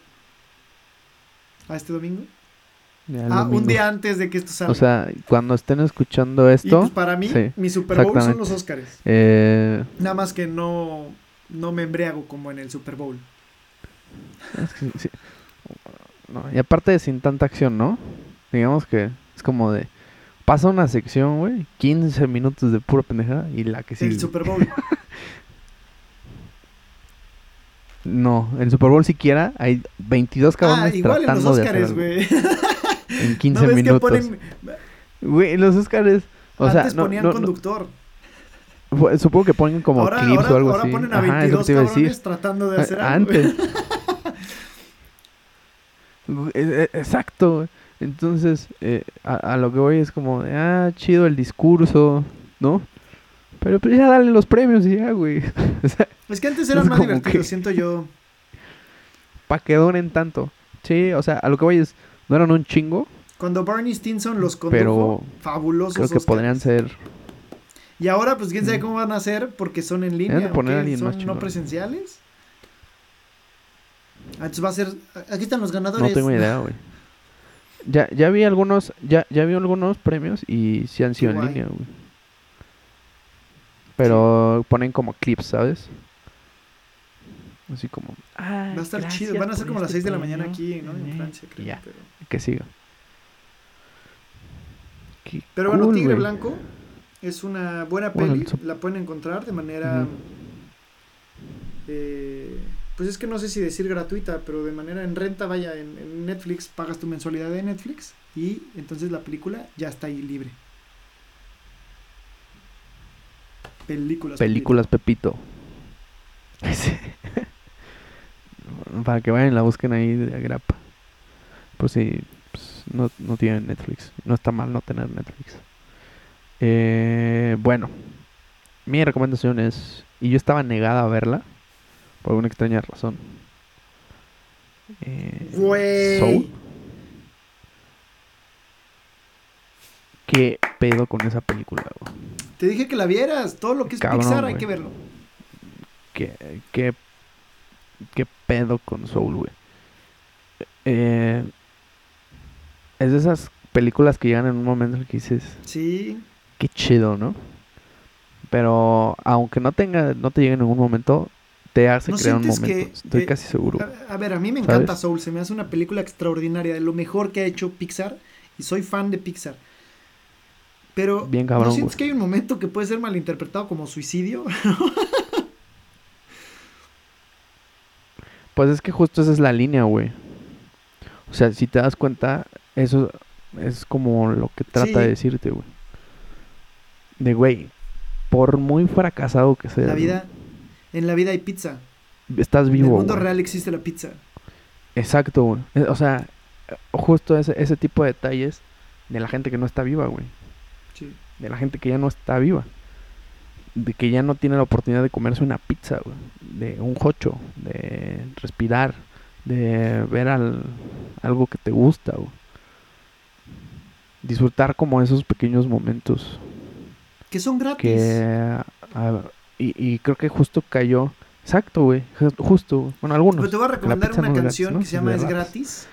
[1.68, 2.24] A este domingo.
[3.28, 4.72] Ah, un día antes de que esto salga.
[4.72, 8.38] O sea, cuando estén escuchando y esto, pues para mí, sí, mi Super Bowl son
[8.38, 9.00] los Oscars.
[9.04, 11.06] eh, Nada más que no,
[11.48, 13.18] no me embriago como en el Super Bowl.
[14.98, 15.08] sí.
[16.32, 17.98] No, y aparte sin tanta acción, ¿no?
[18.52, 19.88] Digamos que es como de
[20.44, 24.12] pasa una sección, güey, 15 minutos de pura pendejada y la que sigue.
[24.12, 24.66] El Super Bowl.
[28.04, 31.82] No, el Super Bowl siquiera hay 22 ah, cabrones igual en los tratando de hacer
[31.82, 32.26] Oscars, güey.
[33.10, 34.00] en 15 ¿No ves minutos.
[34.00, 34.38] ponen
[35.20, 36.24] Güey, los Oscars,
[36.56, 37.86] o sea, Antes no, ponían no- no- conductor.
[39.18, 40.92] supongo que ponen como ahora clips ahora, o algo ahora así.
[40.92, 42.04] ponen a Ajá, es lo 22 que te iba a decir.
[42.06, 43.26] cabrones tratando de hacer Ah, algo.
[43.26, 43.44] güey.
[43.44, 43.56] Antes.
[46.26, 47.68] Güey, eh, eh, Exacto.
[48.00, 52.24] Entonces, eh, a, a lo que voy es como, de, ah, chido el discurso,
[52.58, 52.80] ¿no?
[53.60, 55.38] Pero pues ya dale los premios y ya, güey.
[55.84, 58.06] o sea, Es que antes eran más divertidos, que- siento yo.
[59.48, 60.50] pa' que donen tanto.
[60.82, 61.94] Sí, o sea, a lo que voy es,
[62.28, 66.26] no eran un chingo, Cuando Barney Stinson los condujo, Pero fabulosos creo que Oscars.
[66.26, 66.90] podrían ser...
[67.98, 68.80] Y ahora, pues quién sabe Mm.
[68.80, 70.50] cómo van a hacer porque son en línea.
[70.52, 72.18] poner ¿Son no presenciales?
[74.40, 74.88] Ah, Entonces va a ser.
[75.30, 76.08] Aquí están los ganadores.
[76.08, 76.72] No tengo idea, güey.
[77.86, 81.66] Ya, ya vi algunos, ya, ya vi algunos premios y sí han sido en línea,
[81.66, 81.86] güey.
[83.96, 85.88] Pero ponen como clips, ¿sabes?
[87.72, 89.38] Así como, ah, Va a estar chido.
[89.38, 90.92] Van a ser como las este 6 de la mañana aquí, ¿no?
[90.92, 91.66] En Francia, creo.
[91.66, 91.80] ya.
[91.84, 91.96] Pero,
[92.28, 92.64] Que siga.
[95.24, 96.14] Qué pero bueno, Tigre.
[96.14, 96.56] Blanco
[97.22, 98.46] es una buena Bueno, peli.
[98.64, 100.06] La pueden encontrar de manera.
[101.86, 102.58] Eh,
[103.00, 106.26] pues es que no sé si decir gratuita, pero de manera en renta, vaya, en,
[106.26, 110.50] Netflix pagas tu mensualidad de Netflix y entonces la película ya está ahí libre.
[113.86, 114.38] Películas.
[114.38, 115.34] Películas Pepito.
[119.06, 120.74] Para que vayan la busquen ahí de agrapa.
[121.78, 122.20] Por si
[122.52, 124.12] pues, no, no tienen Netflix.
[124.26, 125.56] No está mal no tener Netflix.
[126.60, 127.88] Eh, bueno,
[128.84, 130.04] mi recomendación es.
[130.20, 131.40] Y yo estaba negada a verla.
[132.22, 133.16] Por alguna extraña razón.
[135.02, 136.18] Eh.
[136.18, 136.48] Soul.
[140.26, 141.84] ¿Qué pedo con esa película?
[142.00, 142.14] güey?
[142.58, 143.56] Te dije que la vieras.
[143.56, 144.58] Todo lo que es Cabrón, Pixar hay güey.
[144.60, 144.90] que verlo.
[146.12, 146.92] ¿Qué, qué,
[148.14, 149.50] qué pedo con Soul, güey?
[150.84, 151.44] Eh,
[152.98, 156.20] es de esas películas que llegan en un momento en el que dices, Sí.
[156.58, 157.34] qué chido, ¿no?
[158.50, 161.28] Pero aunque no tenga, no te llegue en ningún momento,
[161.72, 162.66] te hace ¿No crear un momento.
[162.66, 163.78] que- Estoy que- casi seguro.
[164.08, 164.74] A, a ver, a mí me ¿Sabes?
[164.74, 165.20] encanta Soul.
[165.20, 166.74] Se me hace una película extraordinaria.
[166.74, 168.18] De lo mejor que ha hecho Pixar.
[168.58, 169.54] Y soy fan de Pixar.
[170.94, 171.26] Pero.
[171.26, 171.98] Bien cabrón, ¿No sientes güey.
[171.98, 174.44] que hay un momento que puede ser malinterpretado como suicidio?
[178.54, 180.10] Pues es que justo esa es la línea, güey.
[181.30, 182.46] O sea, si te das cuenta,
[182.76, 183.10] eso
[183.58, 184.94] es como lo que trata Sí.
[184.98, 185.64] de decirte, güey.
[187.18, 187.68] De, güey,
[188.28, 190.24] por muy fracasado que seas, la güey, vida.
[190.92, 191.78] En la vida hay pizza.
[192.36, 193.24] estás en el vivo, mundo güey.
[193.24, 194.10] real existe la pizza.
[194.94, 195.60] Exacto, güey.
[195.74, 196.26] Eh, O sea,
[196.92, 198.60] justo ese, ese tipo de detalles
[199.08, 200.24] de la gente que no está viva, güey.
[200.94, 201.12] Sí.
[201.38, 202.64] De la gente que ya no está viva.
[203.74, 206.16] De que ya no tiene la oportunidad de comerse una pizza, güey.
[206.40, 207.38] De un jocho.
[207.56, 208.94] De respirar.
[209.44, 210.62] De ver al,
[211.22, 212.28] algo que te gusta, güey.
[214.22, 216.38] Disfrutar como esos pequeños momentos.
[217.30, 217.78] Que son gratis.
[217.80, 218.58] Que...
[218.94, 219.22] ah,
[219.62, 221.12] y, y creo que justo cayó...
[221.42, 222.02] Exacto, güey.
[222.18, 222.92] ju- Justo.
[223.00, 223.40] Bueno, algunos.
[223.40, 224.80] Pero te voy a recomendar una no es gratis, canción ¿no?
[224.80, 225.86] que se llama Es gratis.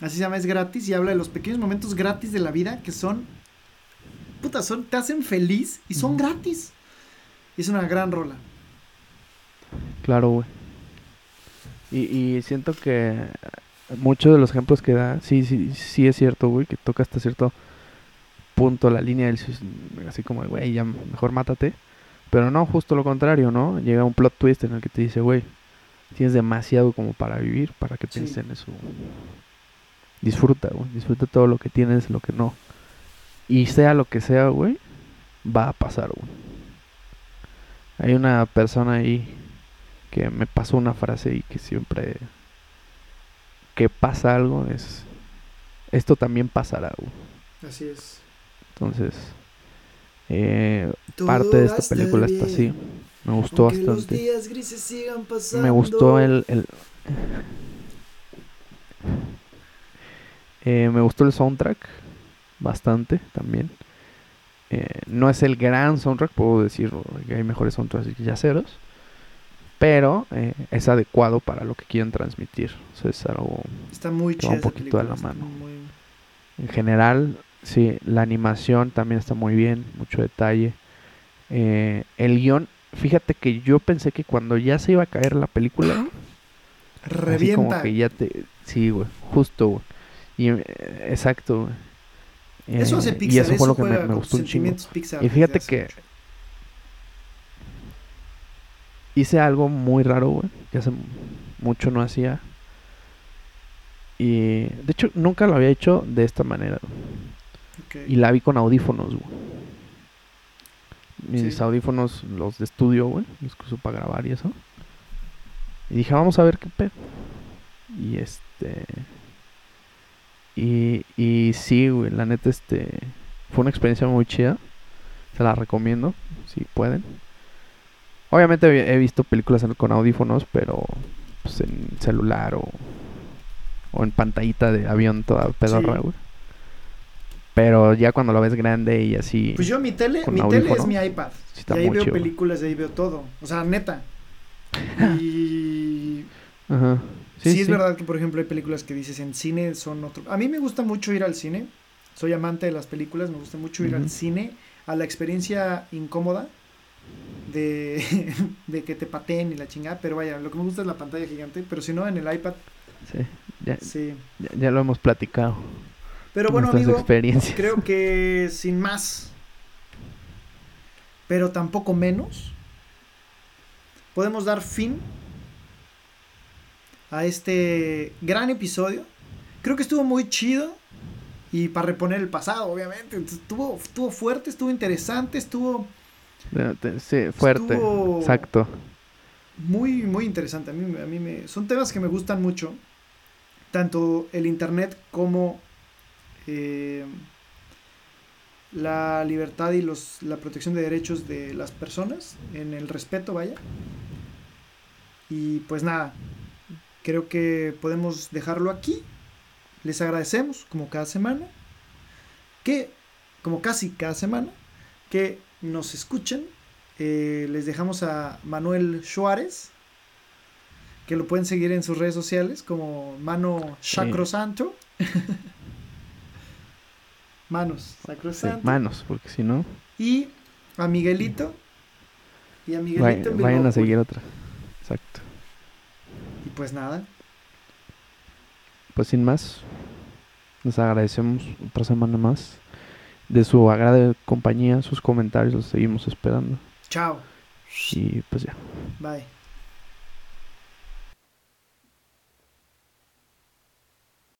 [0.00, 2.80] Así se llama, es gratis y habla de los pequeños momentos gratis de la vida
[2.82, 3.24] que son.
[4.42, 6.72] Puta, son, te hacen feliz y son gratis.
[7.56, 8.34] Y es una gran rola.
[10.02, 10.46] Claro, güey.
[11.90, 11.98] Y,
[12.36, 13.16] y siento que
[13.98, 17.18] muchos de los ejemplos que da, sí, sí, sí es cierto, güey, que toca hasta
[17.18, 17.52] cierto
[18.54, 19.38] punto la línea del
[20.08, 21.72] así como, güey, ya mejor mátate.
[22.30, 23.80] Pero no, justo lo contrario, ¿no?
[23.80, 25.42] Llega un plot twist en el que te dice, güey,
[26.16, 28.66] tienes demasiado como para vivir, para que pienses en eso.
[30.20, 32.54] Disfruta, güey, disfruta todo lo que tienes, lo que no.
[33.48, 34.78] Y sea lo que sea, güey,
[35.44, 36.30] va a pasar, güey.
[37.98, 39.28] Hay una persona ahí
[40.10, 42.16] que me pasó una frase y que siempre
[43.74, 45.04] que pasa algo es
[45.92, 46.92] esto también pasará.
[46.96, 47.10] Güey.
[47.68, 48.20] Así es.
[48.74, 49.14] Entonces,
[50.30, 50.92] eh,
[51.26, 52.72] parte de esta película está así.
[53.24, 54.30] Me gustó bastante.
[55.60, 56.64] Me gustó el, el
[60.64, 61.78] eh, me gustó el soundtrack
[62.58, 63.70] bastante también.
[64.70, 66.92] Eh, no es el gran soundtrack, puedo decir
[67.26, 68.76] que hay mejores soundtracks que yaceros,
[69.78, 72.70] pero eh, es adecuado para lo que quieren transmitir.
[72.94, 75.46] O sea, es algo Está muy que va un poquito a la mano.
[76.58, 80.72] En general, sí, la animación también está muy bien, mucho detalle.
[81.50, 85.46] Eh, el guion, fíjate que yo pensé que cuando ya se iba a caer la
[85.46, 86.06] película,
[87.04, 87.56] revienta.
[87.56, 89.82] como que ya te, sí, güey, justo, güey.
[90.38, 91.90] Y exacto, güey
[92.78, 93.36] eso hace Pixar.
[93.36, 94.74] Y eso fue lo que me, gustó un chingo.
[95.20, 95.88] y fíjate que
[99.14, 100.92] hice algo muy raro, güey, que hace
[101.58, 102.40] mucho no hacía.
[104.18, 106.78] Y de hecho nunca lo había hecho de esta manera.
[108.06, 109.40] Y la vi con audífonos, güey.
[111.28, 114.50] Mis audífonos, los de estudio, güey, los que uso para grabar y eso.
[115.90, 116.90] Y dije, vamos a ver qué pedo.
[117.98, 118.84] Y este
[120.56, 122.86] y, y sí, güey, la neta, este,
[123.50, 124.58] fue una experiencia muy chida.
[125.36, 126.14] Se la recomiendo,
[126.46, 127.04] si pueden.
[128.30, 130.84] Obviamente he visto películas con audífonos, pero
[131.42, 132.68] pues, en celular o,
[133.92, 136.14] o en pantallita de avión toda pedorra, güey.
[137.60, 139.52] Pero ya cuando lo ves grande y así.
[139.54, 141.28] Pues yo mi tele, mi tele es mi iPad.
[141.68, 143.24] y ahí veo películas, y ahí veo todo.
[143.42, 144.02] O sea, neta.
[145.20, 146.24] Y.
[146.70, 147.02] Ajá.
[147.42, 150.22] Sí, es verdad que, por ejemplo, hay películas que dices en cine son otro.
[150.30, 151.66] A mí me gusta mucho ir al cine.
[152.14, 154.52] Soy amante de las películas, me gusta mucho ir al cine,
[154.86, 156.48] a la experiencia incómoda
[157.52, 158.32] de,
[158.66, 159.98] de que te pateen y la chingada.
[160.00, 161.62] Pero vaya, lo que me gusta es la pantalla gigante.
[161.68, 162.54] Pero si no, en el iPad.
[163.12, 163.18] Sí,
[163.66, 164.14] ya, sí.
[164.58, 165.56] ya, lo hemos platicado.
[166.32, 169.30] Pero bueno, amigo, creo que sin más,
[171.26, 172.52] pero tampoco menos,
[174.14, 175.00] podemos dar fin
[177.10, 179.04] a este gran episodio.
[179.62, 180.76] Creo que estuvo muy chido.
[181.52, 183.16] Y para reponer el pasado, obviamente.
[183.16, 185.86] estuvo, estuvo fuerte, estuvo interesante, estuvo.
[187.00, 187.74] Sí, fuerte.
[188.20, 188.68] exacto.
[189.56, 190.70] Muy, muy interesante.
[190.70, 191.48] A mí, a mí me.
[191.48, 192.72] Son temas que me gustan mucho.
[193.72, 195.60] Tanto el internet como.
[196.52, 197.04] Eh,
[198.72, 202.36] la libertad y los, la protección de derechos de las personas.
[202.54, 203.54] En el respeto, vaya.
[205.28, 206.12] Y pues nada,
[207.04, 209.02] creo que podemos dejarlo aquí.
[209.84, 211.46] Les agradecemos, como cada semana,
[212.64, 212.90] que,
[213.42, 214.48] como casi cada semana,
[215.08, 216.46] que nos escuchen.
[216.98, 219.70] Eh, les dejamos a Manuel Suárez,
[221.06, 224.74] que lo pueden seguir en sus redes sociales como Mano Sacrosanto.
[227.50, 228.60] Manos Sacrosanto.
[228.62, 229.64] manos, porque si no.
[229.98, 230.28] Y
[230.76, 231.52] a Miguelito.
[232.66, 233.36] Y a Miguelito.
[233.36, 234.22] vayan a seguir otra.
[234.80, 235.20] Exacto
[236.60, 237.02] pues nada.
[238.94, 239.60] Pues sin más,
[240.62, 242.58] les agradecemos otra semana más
[243.30, 246.58] de su agrade compañía, sus comentarios, los seguimos esperando.
[246.90, 247.18] Chao.
[247.92, 248.54] Y pues ya.
[248.98, 249.24] Bye.